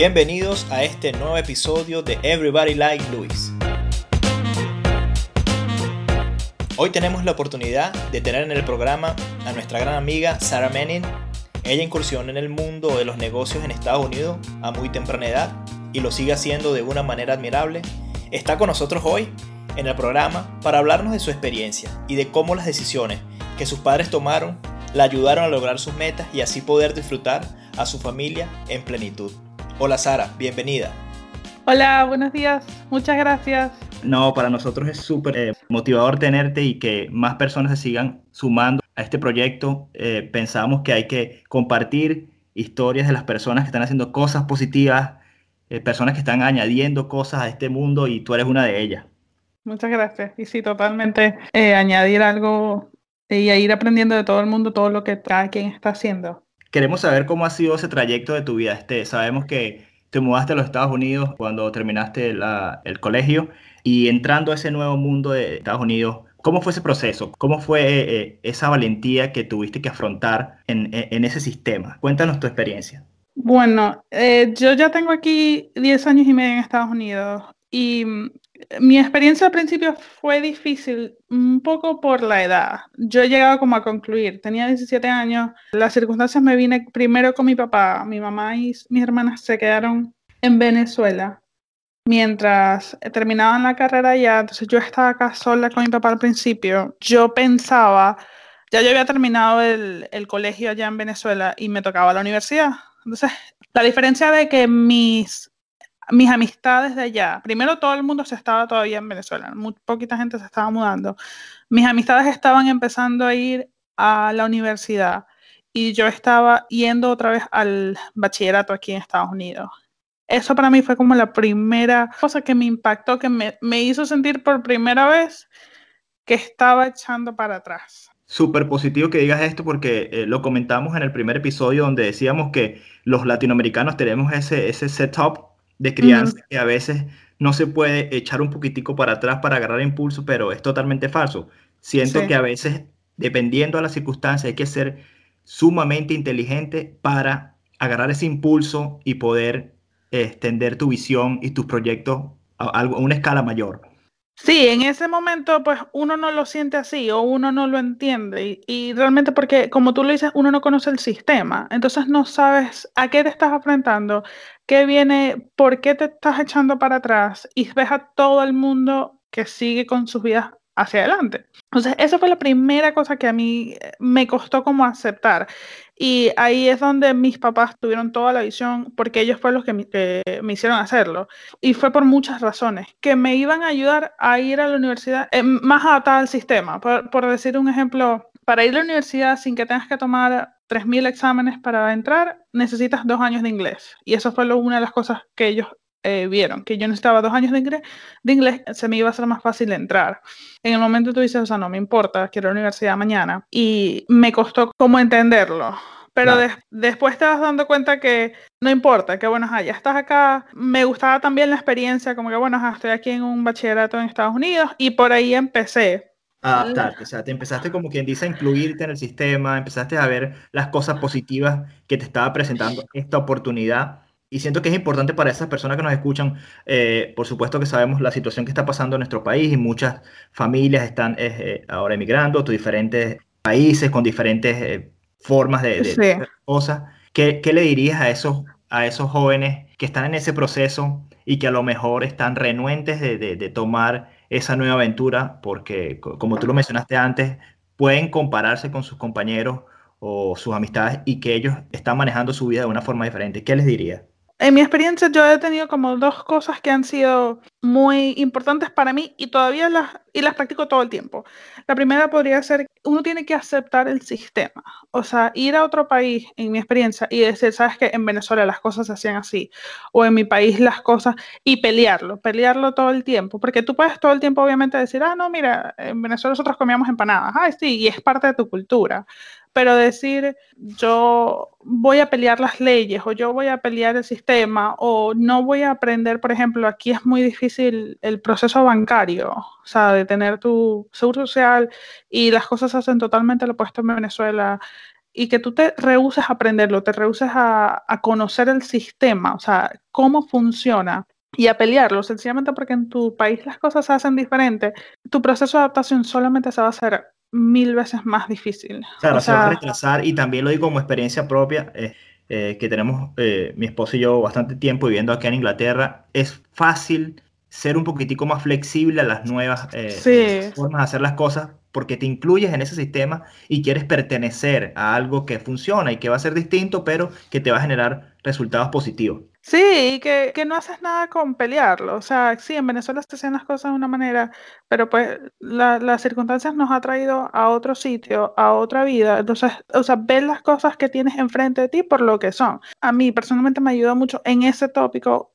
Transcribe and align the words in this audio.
Bienvenidos 0.00 0.66
a 0.70 0.82
este 0.82 1.12
nuevo 1.12 1.36
episodio 1.36 2.00
de 2.00 2.18
Everybody 2.22 2.72
Like 2.72 3.04
Luis. 3.14 3.52
Hoy 6.78 6.88
tenemos 6.88 7.22
la 7.22 7.32
oportunidad 7.32 7.92
de 8.10 8.22
tener 8.22 8.44
en 8.44 8.50
el 8.50 8.64
programa 8.64 9.14
a 9.44 9.52
nuestra 9.52 9.78
gran 9.78 9.96
amiga 9.96 10.40
Sarah 10.40 10.70
Menin. 10.70 11.02
Ella 11.64 11.82
incursionó 11.82 12.30
en 12.30 12.38
el 12.38 12.48
mundo 12.48 12.96
de 12.96 13.04
los 13.04 13.18
negocios 13.18 13.62
en 13.62 13.72
Estados 13.72 14.06
Unidos 14.06 14.38
a 14.62 14.70
muy 14.70 14.88
temprana 14.88 15.28
edad 15.28 15.52
y 15.92 16.00
lo 16.00 16.10
sigue 16.10 16.32
haciendo 16.32 16.72
de 16.72 16.80
una 16.80 17.02
manera 17.02 17.34
admirable. 17.34 17.82
Está 18.30 18.56
con 18.56 18.68
nosotros 18.68 19.02
hoy 19.04 19.28
en 19.76 19.86
el 19.86 19.96
programa 19.96 20.58
para 20.62 20.78
hablarnos 20.78 21.12
de 21.12 21.20
su 21.20 21.30
experiencia 21.30 21.90
y 22.08 22.14
de 22.14 22.28
cómo 22.28 22.54
las 22.54 22.64
decisiones 22.64 23.18
que 23.58 23.66
sus 23.66 23.80
padres 23.80 24.08
tomaron 24.08 24.58
la 24.94 25.04
ayudaron 25.04 25.44
a 25.44 25.48
lograr 25.48 25.78
sus 25.78 25.92
metas 25.92 26.26
y 26.32 26.40
así 26.40 26.62
poder 26.62 26.94
disfrutar 26.94 27.46
a 27.76 27.84
su 27.84 27.98
familia 27.98 28.48
en 28.68 28.82
plenitud. 28.82 29.30
Hola 29.82 29.96
Sara, 29.96 30.28
bienvenida. 30.36 30.92
Hola, 31.64 32.04
buenos 32.04 32.34
días, 32.34 32.66
muchas 32.90 33.16
gracias. 33.16 33.72
No, 34.02 34.34
para 34.34 34.50
nosotros 34.50 34.86
es 34.86 34.98
súper 34.98 35.38
eh, 35.38 35.52
motivador 35.70 36.18
tenerte 36.18 36.60
y 36.60 36.78
que 36.78 37.08
más 37.10 37.36
personas 37.36 37.78
se 37.78 37.84
sigan 37.84 38.20
sumando 38.30 38.82
a 38.94 39.00
este 39.00 39.18
proyecto. 39.18 39.88
Eh, 39.94 40.28
pensamos 40.30 40.82
que 40.82 40.92
hay 40.92 41.08
que 41.08 41.42
compartir 41.48 42.28
historias 42.52 43.06
de 43.06 43.14
las 43.14 43.22
personas 43.22 43.64
que 43.64 43.68
están 43.68 43.80
haciendo 43.80 44.12
cosas 44.12 44.44
positivas, 44.44 45.12
eh, 45.70 45.80
personas 45.80 46.12
que 46.12 46.20
están 46.20 46.42
añadiendo 46.42 47.08
cosas 47.08 47.40
a 47.40 47.48
este 47.48 47.70
mundo 47.70 48.06
y 48.06 48.20
tú 48.20 48.34
eres 48.34 48.44
una 48.44 48.66
de 48.66 48.82
ellas. 48.82 49.06
Muchas 49.64 49.90
gracias. 49.90 50.32
Y 50.36 50.44
sí, 50.44 50.60
totalmente 50.60 51.38
añadir 51.54 52.20
algo 52.20 52.90
y 53.30 53.50
ir 53.50 53.72
aprendiendo 53.72 54.14
de 54.14 54.24
todo 54.24 54.40
el 54.40 54.46
mundo 54.46 54.74
todo 54.74 54.90
lo 54.90 55.04
que 55.04 55.22
cada 55.22 55.48
quien 55.48 55.68
está 55.68 55.88
haciendo. 55.88 56.44
Queremos 56.70 57.00
saber 57.00 57.26
cómo 57.26 57.44
ha 57.44 57.50
sido 57.50 57.74
ese 57.74 57.88
trayecto 57.88 58.32
de 58.32 58.42
tu 58.42 58.54
vida. 58.56 58.74
Este, 58.74 59.04
sabemos 59.04 59.44
que 59.44 59.86
te 60.10 60.20
mudaste 60.20 60.52
a 60.52 60.56
los 60.56 60.66
Estados 60.66 60.92
Unidos 60.92 61.34
cuando 61.36 61.70
terminaste 61.72 62.30
el 62.30 63.00
colegio 63.00 63.48
y 63.82 64.08
entrando 64.08 64.52
a 64.52 64.56
ese 64.56 64.70
nuevo 64.70 64.96
mundo 64.96 65.30
de 65.30 65.56
Estados 65.56 65.80
Unidos, 65.80 66.20
¿cómo 66.36 66.60
fue 66.60 66.72
ese 66.72 66.80
proceso? 66.80 67.32
¿Cómo 67.38 67.60
fue 67.60 67.82
eh, 67.82 68.20
eh, 68.20 68.40
esa 68.42 68.68
valentía 68.68 69.32
que 69.32 69.44
tuviste 69.44 69.80
que 69.80 69.88
afrontar 69.88 70.58
en, 70.66 70.92
ese 71.24 71.40
sistema? 71.40 71.98
Cuéntanos 72.00 72.40
tu 72.40 72.46
experiencia. 72.46 73.04
Bueno, 73.34 74.04
eh, 74.10 74.52
yo 74.56 74.72
ya 74.74 74.90
tengo 74.90 75.12
aquí 75.12 75.70
10 75.76 76.06
años 76.06 76.26
y 76.26 76.34
medio 76.34 76.52
en 76.52 76.58
Estados 76.58 76.90
Unidos 76.90 77.44
y 77.70 78.04
mm, 78.04 78.30
mi 78.80 78.98
experiencia 78.98 79.46
al 79.46 79.52
principio 79.52 79.94
fue 80.20 80.40
difícil, 80.40 81.16
un 81.28 81.60
poco 81.60 82.00
por 82.00 82.22
la 82.22 82.42
edad. 82.42 82.80
Yo 82.96 83.22
he 83.22 83.28
llegado 83.28 83.58
como 83.58 83.76
a 83.76 83.82
concluir, 83.82 84.40
tenía 84.40 84.66
17 84.66 85.08
años, 85.08 85.50
las 85.72 85.92
circunstancias 85.92 86.42
me 86.42 86.56
vine 86.56 86.86
primero 86.92 87.34
con 87.34 87.46
mi 87.46 87.54
papá, 87.54 88.04
mi 88.04 88.20
mamá 88.20 88.56
y 88.56 88.72
mis 88.88 89.02
hermanas 89.02 89.42
se 89.42 89.58
quedaron 89.58 90.14
en 90.42 90.58
Venezuela 90.58 91.40
mientras 92.04 92.98
terminaban 93.12 93.62
la 93.62 93.76
carrera 93.76 94.16
ya, 94.16 94.40
entonces 94.40 94.66
yo 94.68 94.78
estaba 94.78 95.10
acá 95.10 95.34
sola 95.34 95.70
con 95.70 95.84
mi 95.84 95.90
papá 95.90 96.08
al 96.08 96.18
principio. 96.18 96.96
Yo 97.00 97.34
pensaba, 97.34 98.16
ya 98.72 98.82
yo 98.82 98.90
había 98.90 99.04
terminado 99.04 99.60
el, 99.62 100.08
el 100.10 100.26
colegio 100.26 100.70
allá 100.70 100.86
en 100.86 100.96
Venezuela 100.96 101.54
y 101.56 101.68
me 101.68 101.82
tocaba 101.82 102.12
la 102.12 102.20
universidad. 102.20 102.70
Entonces, 103.04 103.30
la 103.72 103.82
diferencia 103.82 104.30
de 104.32 104.48
que 104.48 104.66
mis 104.66 105.49
mis 106.12 106.30
amistades 106.30 106.96
de 106.96 107.02
allá, 107.02 107.40
primero 107.42 107.78
todo 107.78 107.94
el 107.94 108.02
mundo 108.02 108.24
se 108.24 108.34
estaba 108.34 108.66
todavía 108.66 108.98
en 108.98 109.08
Venezuela, 109.08 109.52
muy 109.54 109.74
poquita 109.84 110.16
gente 110.16 110.38
se 110.38 110.44
estaba 110.44 110.70
mudando. 110.70 111.16
Mis 111.68 111.86
amistades 111.86 112.26
estaban 112.26 112.68
empezando 112.68 113.26
a 113.26 113.34
ir 113.34 113.70
a 113.96 114.32
la 114.32 114.44
universidad 114.44 115.26
y 115.72 115.92
yo 115.92 116.06
estaba 116.06 116.66
yendo 116.68 117.10
otra 117.10 117.30
vez 117.30 117.44
al 117.50 117.96
bachillerato 118.14 118.72
aquí 118.72 118.92
en 118.92 118.98
Estados 118.98 119.30
Unidos. 119.30 119.70
Eso 120.26 120.54
para 120.54 120.70
mí 120.70 120.80
fue 120.82 120.96
como 120.96 121.14
la 121.14 121.32
primera 121.32 122.10
cosa 122.20 122.40
que 122.40 122.54
me 122.54 122.64
impactó, 122.64 123.18
que 123.18 123.28
me, 123.28 123.82
hizo 123.82 124.06
sentir 124.06 124.42
por 124.44 124.62
primera 124.62 125.08
vez 125.08 125.48
que 126.24 126.34
estaba 126.34 126.86
echando 126.86 127.34
para 127.34 127.56
atrás. 127.56 128.10
Súper 128.26 128.68
positivo 128.68 129.10
que 129.10 129.18
digas 129.18 129.40
esto 129.40 129.64
porque 129.64 130.08
eh, 130.12 130.26
lo 130.26 130.40
comentamos 130.40 130.96
en 130.96 131.02
el 131.02 131.10
primer 131.10 131.38
episodio 131.38 131.82
donde 131.82 132.04
decíamos 132.04 132.50
que 132.52 132.80
los 133.02 133.26
latinoamericanos 133.26 133.96
tenemos 133.96 134.32
ese, 134.32 134.68
ese 134.68 134.88
setup 134.88 135.49
de 135.80 135.94
crianza 135.94 136.36
que 136.48 136.58
a 136.58 136.64
veces 136.64 137.06
no 137.38 137.54
se 137.54 137.66
puede 137.66 138.14
echar 138.14 138.42
un 138.42 138.50
poquitico 138.50 138.94
para 138.94 139.12
atrás 139.12 139.38
para 139.40 139.56
agarrar 139.56 139.80
impulso, 139.80 140.26
pero 140.26 140.52
es 140.52 140.60
totalmente 140.60 141.08
falso. 141.08 141.48
Siento 141.80 142.26
que 142.26 142.34
a 142.34 142.42
veces, 142.42 142.82
dependiendo 143.16 143.78
de 143.78 143.82
las 143.82 143.92
circunstancias, 143.92 144.44
hay 144.44 144.54
que 144.54 144.66
ser 144.66 145.02
sumamente 145.42 146.12
inteligente 146.12 146.98
para 147.00 147.56
agarrar 147.78 148.10
ese 148.10 148.26
impulso 148.26 149.00
y 149.04 149.14
poder 149.14 149.74
extender 150.10 150.76
tu 150.76 150.88
visión 150.88 151.38
y 151.40 151.52
tus 151.52 151.64
proyectos 151.64 152.24
a, 152.58 152.66
a 152.66 152.86
una 152.86 153.14
escala 153.14 153.42
mayor. 153.42 153.80
Sí, 154.42 154.68
en 154.68 154.82
ese 154.82 155.06
momento 155.06 155.62
pues 155.62 155.80
uno 155.92 156.16
no 156.16 156.30
lo 156.32 156.46
siente 156.46 156.76
así 156.78 157.10
o 157.10 157.20
uno 157.20 157.52
no 157.52 157.66
lo 157.66 157.78
entiende 157.78 158.60
y, 158.66 158.92
realmente 158.94 159.32
porque 159.32 159.68
como 159.68 159.92
tú 159.92 160.02
lo 160.02 160.10
dices, 160.12 160.30
uno 160.34 160.50
no 160.50 160.62
conoce 160.62 160.88
el 160.90 160.98
sistema, 160.98 161.68
entonces 161.70 162.06
no 162.08 162.24
sabes 162.24 162.90
a 162.94 163.08
qué 163.10 163.22
te 163.22 163.28
estás 163.28 163.52
enfrentando, 163.52 164.22
qué 164.66 164.86
viene, 164.86 165.50
por 165.56 165.80
qué 165.82 165.94
te 165.94 166.06
estás 166.06 166.40
echando 166.40 166.78
para 166.78 166.96
atrás 166.96 167.48
y 167.54 167.70
ves 167.72 167.90
a 167.92 167.98
todo 168.14 168.42
el 168.42 168.54
mundo 168.54 169.20
que 169.30 169.44
sigue 169.44 169.86
con 169.86 170.06
sus 170.08 170.22
vidas 170.22 170.50
hacia 170.80 171.00
adelante. 171.00 171.44
Entonces, 171.64 171.94
esa 171.98 172.18
fue 172.18 172.28
la 172.28 172.38
primera 172.38 172.94
cosa 172.94 173.16
que 173.16 173.28
a 173.28 173.32
mí 173.32 173.74
eh, 173.80 173.92
me 173.98 174.26
costó 174.26 174.64
como 174.64 174.84
aceptar. 174.84 175.46
Y 175.96 176.30
ahí 176.38 176.68
es 176.68 176.80
donde 176.80 177.12
mis 177.12 177.38
papás 177.38 177.76
tuvieron 177.78 178.10
toda 178.12 178.32
la 178.32 178.40
visión, 178.40 178.92
porque 178.96 179.20
ellos 179.20 179.38
fueron 179.38 179.56
los 179.56 179.64
que 179.66 179.74
me, 179.74 180.52
hicieron 180.52 180.78
hacerlo. 180.78 181.28
Y 181.60 181.74
fue 181.74 181.92
por 181.92 182.06
muchas 182.06 182.40
razones, 182.40 182.86
que 183.00 183.16
me 183.16 183.36
iban 183.36 183.62
a 183.62 183.68
ayudar 183.68 184.14
a 184.18 184.40
ir 184.40 184.60
a 184.60 184.68
la 184.68 184.76
universidad 184.76 185.28
eh, 185.30 185.42
más 185.42 185.84
adaptada 185.84 186.20
al 186.20 186.28
sistema. 186.28 186.80
Por, 186.80 187.26
decir 187.30 187.58
un 187.58 187.68
ejemplo, 187.68 188.30
para 188.46 188.64
ir 188.64 188.70
a 188.70 188.78
la 188.78 188.84
universidad 188.84 189.36
sin 189.36 189.54
que 189.54 189.66
tengas 189.66 189.86
que 189.88 189.98
tomar 189.98 190.54
3.000 190.70 191.06
exámenes 191.06 191.58
para 191.58 191.92
entrar, 191.92 192.38
necesitas 192.54 193.06
dos 193.06 193.20
años 193.20 193.42
de 193.42 193.50
inglés. 193.50 193.94
Y 194.04 194.14
eso 194.14 194.32
fue 194.32 194.50
una 194.54 194.76
de 194.76 194.80
las 194.80 194.92
cosas 194.92 195.20
que 195.34 195.48
ellos 195.48 195.68
eh, 196.02 196.28
vieron 196.28 196.64
que 196.64 196.78
yo 196.78 196.88
necesitaba 196.88 197.20
dos 197.20 197.32
años 197.32 197.52
de 197.52 197.58
inglés, 197.58 197.82
de 198.22 198.32
inglés, 198.32 198.62
se 198.72 198.88
me 198.88 198.96
iba 198.96 199.10
a 199.10 199.12
ser 199.12 199.26
más 199.26 199.42
fácil 199.42 199.72
entrar. 199.72 200.22
En 200.62 200.74
el 200.74 200.78
momento 200.78 201.12
tú 201.12 201.20
dices, 201.20 201.42
o 201.42 201.46
sea, 201.46 201.58
no 201.58 201.68
me 201.68 201.78
importa, 201.78 202.28
quiero 202.28 202.48
la 202.48 202.52
universidad 202.52 202.96
mañana. 202.96 203.46
Y 203.50 204.06
me 204.08 204.32
costó 204.32 204.72
como 204.76 204.98
entenderlo. 204.98 205.76
Pero 206.12 206.36
después 206.70 207.16
te 207.16 207.24
vas 207.24 207.40
dando 207.40 207.66
cuenta 207.66 208.00
que 208.00 208.34
no 208.60 208.68
importa, 208.68 209.18
que 209.18 209.26
bueno, 209.26 209.48
ya 209.62 209.72
estás 209.72 209.96
acá. 209.96 210.44
Me 210.52 210.84
gustaba 210.84 211.20
también 211.20 211.50
la 211.50 211.56
experiencia, 211.56 212.14
como 212.14 212.28
que 212.30 212.36
bueno, 212.36 212.60
estoy 212.74 212.90
aquí 212.90 213.10
en 213.10 213.22
un 213.22 213.44
bachillerato 213.44 213.98
en 213.98 214.06
Estados 214.06 214.34
Unidos 214.34 214.72
y 214.76 214.90
por 214.90 215.12
ahí 215.12 215.34
empecé. 215.34 216.12
adaptarte, 216.42 217.04
o 217.04 217.06
sea, 217.06 217.22
te 217.22 217.30
empezaste 217.30 217.70
como 217.70 217.88
quien 217.88 218.04
dice 218.04 218.26
a 218.26 218.28
incluirte 218.28 218.84
en 218.84 218.90
el 218.90 218.96
sistema, 218.96 219.56
empezaste 219.56 219.96
a 219.96 220.06
ver 220.06 220.34
las 220.52 220.68
cosas 220.68 220.98
positivas 220.98 221.70
que 221.86 221.96
te 221.96 222.04
estaba 222.04 222.32
presentando 222.32 222.84
esta 222.92 223.16
oportunidad 223.16 224.02
y 224.30 224.38
siento 224.38 224.62
que 224.62 224.68
es 224.68 224.74
importante 224.76 225.12
para 225.12 225.30
esas 225.30 225.48
personas 225.48 225.76
que 225.76 225.82
nos 225.82 225.92
escuchan, 225.92 226.36
eh, 226.64 227.12
por 227.16 227.26
supuesto 227.26 227.58
que 227.58 227.66
sabemos 227.66 228.00
la 228.00 228.12
situación 228.12 228.46
que 228.46 228.52
está 228.52 228.64
pasando 228.64 228.94
en 228.94 229.00
nuestro 229.00 229.24
país 229.24 229.52
y 229.52 229.56
muchas 229.56 230.02
familias 230.30 230.84
están 230.84 231.16
eh, 231.18 231.36
eh, 231.38 231.64
ahora 231.68 231.94
emigrando 231.96 232.38
a 232.38 232.42
diferentes 232.44 233.18
países 233.42 233.90
con 233.90 234.04
diferentes 234.04 234.84
formas 235.18 235.62
de, 235.62 236.28
cosas. 236.44 236.82
¿Qué, 237.12 237.40
¿Qué, 237.40 237.52
le 237.52 237.62
dirías 237.62 238.00
a 238.00 238.08
esos, 238.10 238.44
a 238.68 238.86
esos 238.86 239.10
jóvenes 239.10 239.66
que 239.76 239.86
están 239.86 240.04
en 240.04 240.14
ese 240.14 240.32
proceso 240.32 241.04
y 241.24 241.38
que 241.40 241.48
a 241.48 241.50
lo 241.50 241.64
mejor 241.64 242.04
están 242.04 242.36
renuentes 242.36 243.00
de, 243.00 243.18
de 243.18 243.48
tomar 243.48 244.10
esa 244.28 244.54
nueva 244.54 244.74
aventura? 244.74 245.40
Porque, 245.42 245.98
como 246.00 246.38
tú 246.38 246.46
lo 246.46 246.54
mencionaste 246.54 246.96
antes, 246.96 247.36
pueden 247.76 248.10
compararse 248.10 248.70
con 248.70 248.84
sus 248.84 248.96
compañeros 248.96 249.62
o 249.98 250.36
sus 250.36 250.54
amistades 250.54 251.00
y 251.04 251.18
que 251.18 251.34
ellos 251.34 251.56
están 251.72 251.96
manejando 251.96 252.32
su 252.32 252.46
vida 252.46 252.60
de 252.60 252.66
una 252.66 252.82
forma 252.82 253.06
diferente. 253.06 253.42
¿Qué 253.42 253.56
les 253.56 253.66
dirías? 253.66 254.02
En 254.42 254.54
mi 254.54 254.62
experiencia 254.62 255.08
yo 255.12 255.30
he 255.30 255.36
tenido 255.36 255.68
como 255.68 255.98
dos 255.98 256.24
cosas 256.24 256.62
que 256.62 256.70
han 256.70 256.82
sido 256.82 257.42
muy 257.60 258.14
importantes 258.16 258.70
para 258.70 258.94
mí 258.94 259.14
y 259.18 259.26
todavía 259.26 259.68
las, 259.68 259.90
y 260.14 260.22
las 260.22 260.34
practico 260.34 260.66
todo 260.66 260.80
el 260.80 260.88
tiempo. 260.88 261.26
La 261.66 261.74
primera 261.74 262.08
podría 262.08 262.42
ser, 262.42 262.66
uno 262.84 263.02
tiene 263.02 263.26
que 263.26 263.34
aceptar 263.34 263.86
el 263.86 264.00
sistema, 264.00 264.64
o 264.92 265.04
sea, 265.04 265.30
ir 265.34 265.56
a 265.56 265.62
otro 265.62 265.88
país, 265.88 266.26
en 266.36 266.52
mi 266.52 266.58
experiencia, 266.58 267.06
y 267.10 267.20
decir, 267.20 267.52
sabes 267.52 267.76
que 267.76 267.90
en 267.92 268.06
Venezuela 268.06 268.46
las 268.46 268.60
cosas 268.60 268.86
se 268.86 268.94
hacían 268.94 269.16
así, 269.16 269.50
o 269.92 270.06
en 270.06 270.14
mi 270.14 270.24
país 270.24 270.58
las 270.58 270.80
cosas, 270.80 271.16
y 271.44 271.58
pelearlo, 271.60 272.18
pelearlo 272.22 272.72
todo 272.72 272.88
el 272.90 273.04
tiempo, 273.04 273.40
porque 273.40 273.62
tú 273.62 273.76
puedes 273.76 274.00
todo 274.00 274.12
el 274.12 274.20
tiempo 274.20 274.42
obviamente 274.42 274.78
decir, 274.78 275.02
ah, 275.02 275.14
no, 275.16 275.28
mira, 275.28 275.74
en 275.76 276.00
Venezuela 276.00 276.32
nosotros 276.32 276.56
comíamos 276.56 276.88
empanadas, 276.88 277.34
ah, 277.36 277.52
sí, 277.52 277.76
y 277.76 277.88
es 277.88 278.00
parte 278.00 278.28
de 278.28 278.34
tu 278.34 278.48
cultura, 278.48 279.06
pero 279.52 279.74
decir 279.74 280.36
yo 280.56 281.50
voy 281.60 282.00
a 282.00 282.10
pelear 282.10 282.40
las 282.40 282.60
leyes 282.60 283.02
o 283.04 283.12
yo 283.12 283.32
voy 283.32 283.48
a 283.48 283.58
pelear 283.58 283.96
el 283.96 284.04
sistema 284.04 284.74
o 284.78 285.14
no 285.14 285.42
voy 285.42 285.62
a 285.62 285.72
aprender, 285.72 286.20
por 286.20 286.32
ejemplo, 286.32 286.66
aquí 286.68 286.90
es 286.92 287.04
muy 287.04 287.22
difícil 287.22 287.98
el 288.02 288.20
proceso 288.20 288.64
bancario, 288.64 289.32
o 289.32 289.66
sea, 289.66 289.92
de 289.92 290.04
tener 290.04 290.38
tu 290.38 290.88
seguro 290.92 291.26
social 291.26 291.70
y 292.08 292.30
las 292.30 292.46
cosas 292.46 292.70
se 292.72 292.78
hacen 292.78 292.98
totalmente 292.98 293.46
lo 293.46 293.52
opuesto 293.54 293.80
en 293.80 293.88
Venezuela. 293.88 294.60
y 295.12 295.28
que 295.28 295.40
tú 295.40 295.54
te 295.54 295.74
rehuses 295.78 296.24
a 296.30 296.34
aprenderlo, 296.34 296.82
te 296.84 296.92
rehuses 296.92 297.30
a, 297.34 297.84
a 297.88 298.00
conocer 298.00 298.48
el 298.48 298.62
sistema, 298.62 299.34
o 299.34 299.40
sea, 299.40 299.72
cómo 299.92 300.22
funciona 300.22 301.06
y 301.36 301.46
a 301.48 301.58
pelearlo, 301.58 302.02
sencillamente 302.02 302.52
porque 302.52 302.74
en 302.74 302.88
tu 302.88 303.16
país 303.16 303.44
las 303.46 303.58
cosas 303.58 303.86
se 303.86 303.92
hacen 303.92 304.16
diferente, 304.16 304.72
tu 305.10 305.22
proceso 305.22 305.58
de 305.58 305.64
adaptación 305.64 306.04
solamente 306.04 306.52
se 306.52 306.60
va 306.60 306.68
a 306.68 306.70
hacer 306.70 307.06
mil 307.32 307.74
veces 307.74 308.04
más 308.04 308.28
difícil. 308.28 308.82
Claro, 309.00 309.18
o 309.18 309.20
se 309.20 309.32
va 309.32 309.46
a 309.46 309.50
retrasar 309.50 310.04
y 310.04 310.12
también 310.14 310.44
lo 310.44 310.50
digo 310.50 310.66
como 310.66 310.78
experiencia 310.78 311.28
propia, 311.28 311.72
eh, 311.74 311.94
eh, 312.28 312.56
que 312.58 312.68
tenemos 312.68 313.10
eh, 313.16 313.52
mi 313.56 313.66
esposo 313.66 313.96
y 313.96 314.00
yo 314.00 314.20
bastante 314.20 314.56
tiempo 314.56 314.86
viviendo 314.86 315.12
aquí 315.12 315.26
en 315.26 315.34
Inglaterra, 315.34 316.06
es 316.12 316.42
fácil 316.52 317.22
ser 317.48 317.76
un 317.76 317.84
poquitico 317.84 318.26
más 318.26 318.42
flexible 318.42 319.00
a 319.00 319.04
las 319.04 319.24
nuevas 319.24 319.68
formas 320.54 320.80
de 320.80 320.84
hacer 320.84 321.00
las 321.00 321.14
cosas 321.14 321.50
porque 321.72 321.96
te 321.96 322.06
incluyes 322.06 322.52
en 322.52 322.62
ese 322.62 322.74
sistema 322.74 323.24
y 323.48 323.62
quieres 323.62 323.84
pertenecer 323.84 324.72
a 324.76 324.94
algo 324.94 325.26
que 325.26 325.38
funciona 325.38 325.92
y 325.92 325.96
que 325.96 326.08
va 326.08 326.16
a 326.16 326.20
ser 326.20 326.34
distinto, 326.34 326.84
pero 326.84 327.10
que 327.30 327.40
te 327.40 327.50
va 327.50 327.58
a 327.58 327.62
generar 327.62 328.14
resultados 328.22 328.68
positivos. 328.68 329.22
Sí, 329.42 329.94
y 329.94 330.00
que, 330.00 330.32
que 330.34 330.44
no 330.44 330.54
haces 330.54 330.82
nada 330.82 331.08
con 331.08 331.34
pelearlo. 331.34 331.96
O 331.96 332.02
sea, 332.02 332.38
sí, 332.38 332.54
en 332.56 332.66
Venezuela 332.66 333.02
se 333.08 333.16
hacen 333.16 333.32
las 333.32 333.44
cosas 333.44 333.70
de 333.72 333.76
una 333.76 333.88
manera, 333.88 334.30
pero 334.68 334.88
pues 334.90 335.18
las 335.38 336.02
circunstancias 336.02 336.54
nos 336.54 336.70
ha 336.70 336.80
traído 336.80 337.30
a 337.32 337.48
otro 337.48 337.74
sitio, 337.74 338.34
a 338.36 338.52
otra 338.52 338.84
vida. 338.84 339.18
Entonces, 339.18 339.52
o 339.72 339.82
sea, 339.82 339.96
ver 339.96 340.24
las 340.24 340.42
cosas 340.42 340.76
que 340.76 340.88
tienes 340.90 341.16
enfrente 341.18 341.62
de 341.62 341.68
ti 341.68 341.82
por 341.82 342.02
lo 342.02 342.18
que 342.18 342.32
son. 342.32 342.60
A 342.82 342.92
mí 342.92 343.12
personalmente 343.12 343.60
me 343.62 343.70
ayudó 343.70 343.96
mucho 343.96 344.20
en 344.24 344.42
ese 344.42 344.68
tópico 344.68 345.32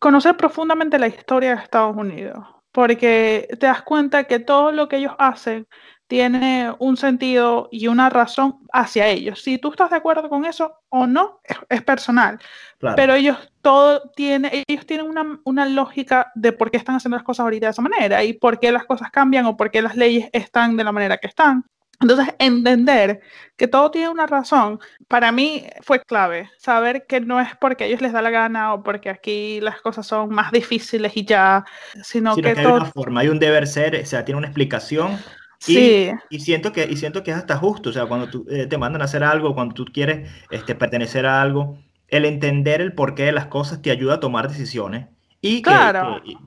conocer 0.00 0.36
profundamente 0.36 0.98
la 0.98 1.08
historia 1.08 1.56
de 1.56 1.62
Estados 1.62 1.96
Unidos, 1.96 2.44
porque 2.72 3.48
te 3.60 3.66
das 3.66 3.82
cuenta 3.82 4.24
que 4.24 4.40
todo 4.40 4.72
lo 4.72 4.88
que 4.88 4.96
ellos 4.98 5.14
hacen 5.18 5.66
tiene 6.10 6.74
un 6.80 6.96
sentido 6.96 7.68
y 7.70 7.86
una 7.86 8.10
razón 8.10 8.58
hacia 8.72 9.06
ellos. 9.06 9.42
Si 9.42 9.58
tú 9.58 9.70
estás 9.70 9.90
de 9.90 9.96
acuerdo 9.96 10.28
con 10.28 10.44
eso 10.44 10.74
o 10.88 11.06
no, 11.06 11.40
es, 11.68 11.82
personal. 11.82 12.40
Pero 12.96 13.14
ellos 13.14 13.38
todo 13.62 14.10
tiene, 14.16 14.64
ellos 14.66 14.86
tienen 14.86 15.06
una, 15.06 15.38
una, 15.44 15.66
lógica 15.66 16.32
de 16.34 16.50
por 16.50 16.72
qué 16.72 16.78
están 16.78 16.96
haciendo 16.96 17.16
las 17.16 17.22
cosas 17.22 17.44
ahorita 17.44 17.66
de 17.66 17.70
esa 17.70 17.82
manera 17.82 18.24
y 18.24 18.32
por 18.32 18.58
qué 18.58 18.72
las 18.72 18.86
cosas 18.86 19.12
cambian 19.12 19.46
o 19.46 19.56
por 19.56 19.70
qué 19.70 19.82
las 19.82 19.94
leyes 19.94 20.28
están 20.32 20.76
de 20.76 20.82
la 20.82 20.90
manera 20.90 21.18
que 21.18 21.28
están. 21.28 21.64
Entonces, 22.00 22.34
entender 22.40 23.20
que 23.56 23.68
todo 23.68 23.92
tiene 23.92 24.08
una 24.08 24.26
razón, 24.26 24.80
para 25.06 25.30
mí 25.30 25.66
fue 25.82 26.00
clave. 26.02 26.50
Saber 26.58 27.06
que 27.06 27.20
no 27.20 27.38
es 27.40 27.54
porque 27.60 27.84
a 27.84 27.86
ellos 27.86 28.00
les 28.00 28.12
da 28.12 28.20
la 28.20 28.30
gana 28.30 28.74
o 28.74 28.82
porque 28.82 29.10
aquí 29.10 29.60
las 29.60 29.80
cosas 29.80 30.08
son 30.08 30.30
más 30.30 30.50
difíciles 30.50 31.16
y 31.16 31.24
ya, 31.24 31.64
sino, 32.02 32.34
que, 32.34 32.48
hay 32.48 32.66
una 32.66 32.86
forma, 32.86 33.20
hay 33.20 33.28
un 33.28 33.38
deber 33.38 33.68
ser, 33.68 33.94
o 33.94 34.06
sea, 34.06 34.24
tiene 34.24 34.38
una 34.38 34.48
explicación 34.48 35.16
y, 35.66 36.10
y, 36.30 36.40
siento 36.40 36.72
que, 36.72 36.84
y 36.84 36.96
siento 36.96 37.22
que 37.22 37.32
es 37.32 37.36
hasta 37.36 37.56
justo, 37.56 37.90
o 37.90 37.92
sea, 37.92 38.06
cuando 38.06 38.28
tú, 38.28 38.46
eh, 38.48 38.66
te 38.66 38.78
mandan 38.78 39.02
a 39.02 39.04
hacer 39.04 39.22
algo, 39.22 39.54
cuando 39.54 39.74
tú 39.74 39.84
quieres 39.84 40.30
este, 40.50 40.74
pertenecer 40.74 41.26
a 41.26 41.42
algo, 41.42 41.78
el 42.08 42.24
entender 42.24 42.80
el 42.80 42.94
porqué 42.94 43.24
de 43.24 43.32
las 43.32 43.46
cosas 43.46 43.82
te 43.82 43.90
ayuda 43.90 44.14
a 44.14 44.20
tomar 44.20 44.48
decisiones. 44.48 45.06
Y 45.42 45.62
que, 45.62 45.72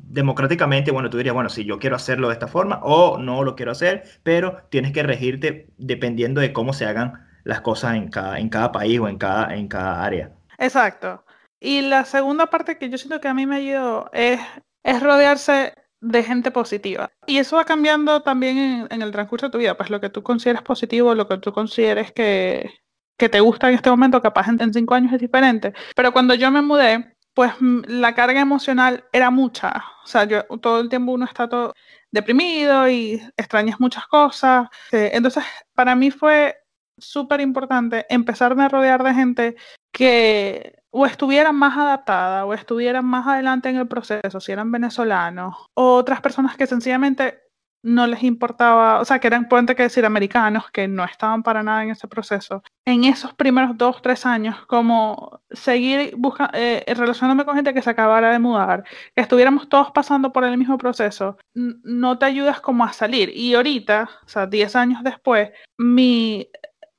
democráticamente, 0.03 0.91
bueno, 0.91 1.09
tú 1.09 1.17
dirías, 1.17 1.33
bueno, 1.33 1.49
si 1.49 1.65
yo 1.65 1.79
quiero 1.79 1.95
hacerlo 1.95 2.27
de 2.27 2.33
esta 2.33 2.47
forma 2.47 2.79
o 2.83 3.17
no 3.17 3.43
lo 3.43 3.55
quiero 3.55 3.71
hacer, 3.71 4.03
pero 4.21 4.67
tienes 4.69 4.91
que 4.91 5.01
regirte 5.01 5.67
dependiendo 5.77 6.41
de 6.41 6.53
cómo 6.53 6.73
se 6.73 6.85
hagan 6.85 7.27
las 7.43 7.61
cosas 7.61 7.95
en 7.95 8.09
cada, 8.09 8.37
en 8.37 8.49
cada 8.49 8.71
país 8.71 8.99
o 8.99 9.07
en 9.07 9.17
cada, 9.17 9.55
en 9.55 9.67
cada 9.67 10.03
área. 10.03 10.31
Exacto. 10.59 11.25
Y 11.59 11.81
la 11.81 12.05
segunda 12.05 12.47
parte 12.47 12.77
que 12.77 12.89
yo 12.89 12.97
siento 12.97 13.19
que 13.19 13.27
a 13.27 13.33
mí 13.33 13.47
me 13.47 13.55
ayudó 13.57 14.11
es, 14.13 14.39
es 14.83 15.01
rodearse 15.01 15.73
de 16.03 16.21
gente 16.21 16.51
positiva. 16.51 17.11
Y 17.25 17.37
eso 17.37 17.55
va 17.55 17.63
cambiando 17.63 18.21
también 18.21 18.87
en, 18.89 19.01
el 19.01 19.11
transcurso 19.11 19.47
de 19.47 19.51
tu 19.51 19.57
vida, 19.57 19.77
pues 19.77 19.89
lo 19.89 20.01
que 20.01 20.09
tú 20.09 20.21
consideres 20.21 20.61
positivo, 20.61 21.15
lo 21.15 21.27
que 21.27 21.37
tú 21.37 21.53
consideres 21.53 22.11
que, 22.11 22.69
que 23.17 23.29
te 23.29 23.39
gusta 23.39 23.69
en 23.69 23.75
este 23.75 23.89
momento, 23.89 24.21
capaz 24.21 24.47
en, 24.49 24.73
cinco 24.73 24.95
años 24.95 25.13
es 25.13 25.21
diferente. 25.21 25.73
Pero 25.95 26.11
cuando 26.11 26.33
yo 26.33 26.51
me 26.51 26.61
mudé, 26.61 27.15
pues 27.33 27.53
la 27.61 28.13
carga 28.13 28.41
emocional 28.41 29.05
era 29.13 29.31
mucha. 29.31 29.85
O 30.03 30.07
sea, 30.07 30.25
yo 30.25 30.43
todo 30.61 30.81
el 30.81 30.89
tiempo 30.89 31.13
uno 31.13 31.25
está 31.25 31.47
todo 31.47 31.73
deprimido 32.11 32.89
y 32.89 33.21
extrañas 33.37 33.79
muchas 33.79 34.05
cosas. 34.07 34.67
Eh, 34.91 35.11
entonces, 35.13 35.45
para 35.73 35.95
mí 35.95 36.11
fue 36.11 36.57
súper 36.97 37.41
importante 37.41 38.05
empezarme 38.09 38.63
a 38.63 38.69
rodear 38.69 39.03
de 39.03 39.13
gente 39.13 39.55
que 39.91 40.75
o 40.91 41.05
estuvieran 41.05 41.55
más 41.55 41.77
adaptadas 41.77 42.45
o 42.45 42.53
estuvieran 42.53 43.05
más 43.05 43.27
adelante 43.27 43.69
en 43.69 43.77
el 43.77 43.87
proceso, 43.87 44.39
si 44.39 44.51
eran 44.51 44.71
venezolanos, 44.71 45.55
o 45.75 45.95
otras 45.95 46.21
personas 46.21 46.55
que 46.55 46.67
sencillamente 46.67 47.43
no 47.83 48.07
les 48.07 48.23
importaba, 48.23 49.01
o 49.01 49.05
sea, 49.05 49.19
que 49.19 49.27
eran, 49.27 49.49
pueden 49.49 49.65
que 49.65 49.83
decir, 49.83 50.05
americanos, 50.05 50.71
que 50.71 50.87
no 50.87 51.03
estaban 51.03 51.43
para 51.43 51.63
nada 51.63 51.83
en 51.83 51.89
ese 51.89 52.07
proceso. 52.07 52.63
En 52.85 53.03
esos 53.03 53.33
primeros 53.33 53.77
dos, 53.77 54.01
tres 54.01 54.25
años, 54.25 54.65
como 54.67 55.41
seguir 55.51 56.15
eh, 56.53 56.93
relacionándome 56.95 57.45
con 57.45 57.55
gente 57.55 57.73
que 57.73 57.81
se 57.81 57.89
acabara 57.89 58.31
de 58.31 58.39
mudar, 58.39 58.85
que 59.13 59.21
estuviéramos 59.21 59.67
todos 59.67 59.91
pasando 59.91 60.31
por 60.31 60.45
el 60.45 60.57
mismo 60.57 60.77
proceso, 60.77 61.37
no 61.53 62.17
te 62.17 62.25
ayudas 62.25 62.61
como 62.61 62.85
a 62.85 62.93
salir. 62.93 63.29
Y 63.35 63.53
ahorita, 63.53 64.09
o 64.25 64.29
sea, 64.29 64.47
diez 64.47 64.77
años 64.77 65.03
después, 65.03 65.51
mi, 65.77 66.47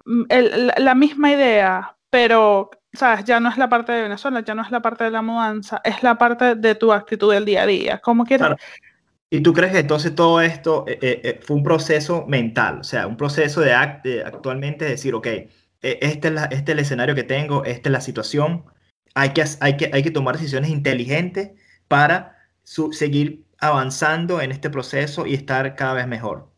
la 0.04 0.94
misma 0.94 1.32
idea, 1.32 1.96
pero 2.10 2.70
sabes, 2.92 3.24
ya 3.24 3.40
no 3.40 3.48
es 3.48 3.58
la 3.58 3.68
parte 3.68 3.92
de 3.92 4.02
Venezuela, 4.02 4.40
ya 4.40 4.54
no 4.54 4.62
es 4.62 4.70
la 4.70 4.80
parte 4.80 5.04
de 5.04 5.10
la 5.10 5.22
mudanza, 5.22 5.80
es 5.84 6.02
la 6.02 6.16
parte 6.16 6.54
de 6.54 6.74
tu 6.74 6.92
actitud 6.92 7.32
del 7.32 7.44
día 7.44 7.62
a 7.62 7.66
día. 7.66 7.98
¿Cómo 7.98 8.24
quieres? 8.24 8.48
¿Y 9.30 9.40
tú 9.40 9.52
crees 9.52 9.72
que 9.72 9.80
entonces 9.80 10.14
todo 10.14 10.40
esto 10.40 10.84
eh, 10.86 10.98
eh, 11.02 11.20
eh, 11.24 11.40
fue 11.42 11.56
un 11.56 11.64
proceso 11.64 12.24
mental? 12.28 12.78
O 12.80 12.84
sea, 12.84 13.06
un 13.06 13.16
proceso 13.16 13.60
de, 13.60 13.74
actualmente 13.74 14.84
decir, 14.84 15.14
ok, 15.14 15.26
este 15.80 16.28
es, 16.28 16.42
este 16.50 16.54
es 16.54 16.68
el 16.68 16.78
escenario 16.78 17.14
que 17.14 17.24
tengo, 17.24 17.64
esta 17.64 17.88
es 17.88 17.92
la 17.92 18.00
situación, 18.00 18.64
hay 19.14 19.30
que, 19.30 19.44
hay 19.60 19.76
que, 19.76 19.90
hay 19.92 20.02
que 20.02 20.10
tomar 20.10 20.36
decisiones 20.36 20.70
inteligentes 20.70 21.50
para 21.88 22.38
seguir 22.62 23.44
avanzando 23.58 24.40
en 24.40 24.52
este 24.52 24.70
proceso 24.70 25.26
y 25.26 25.34
estar 25.34 25.74
cada 25.74 25.94
vez 25.94 26.06
mejor. 26.06 26.48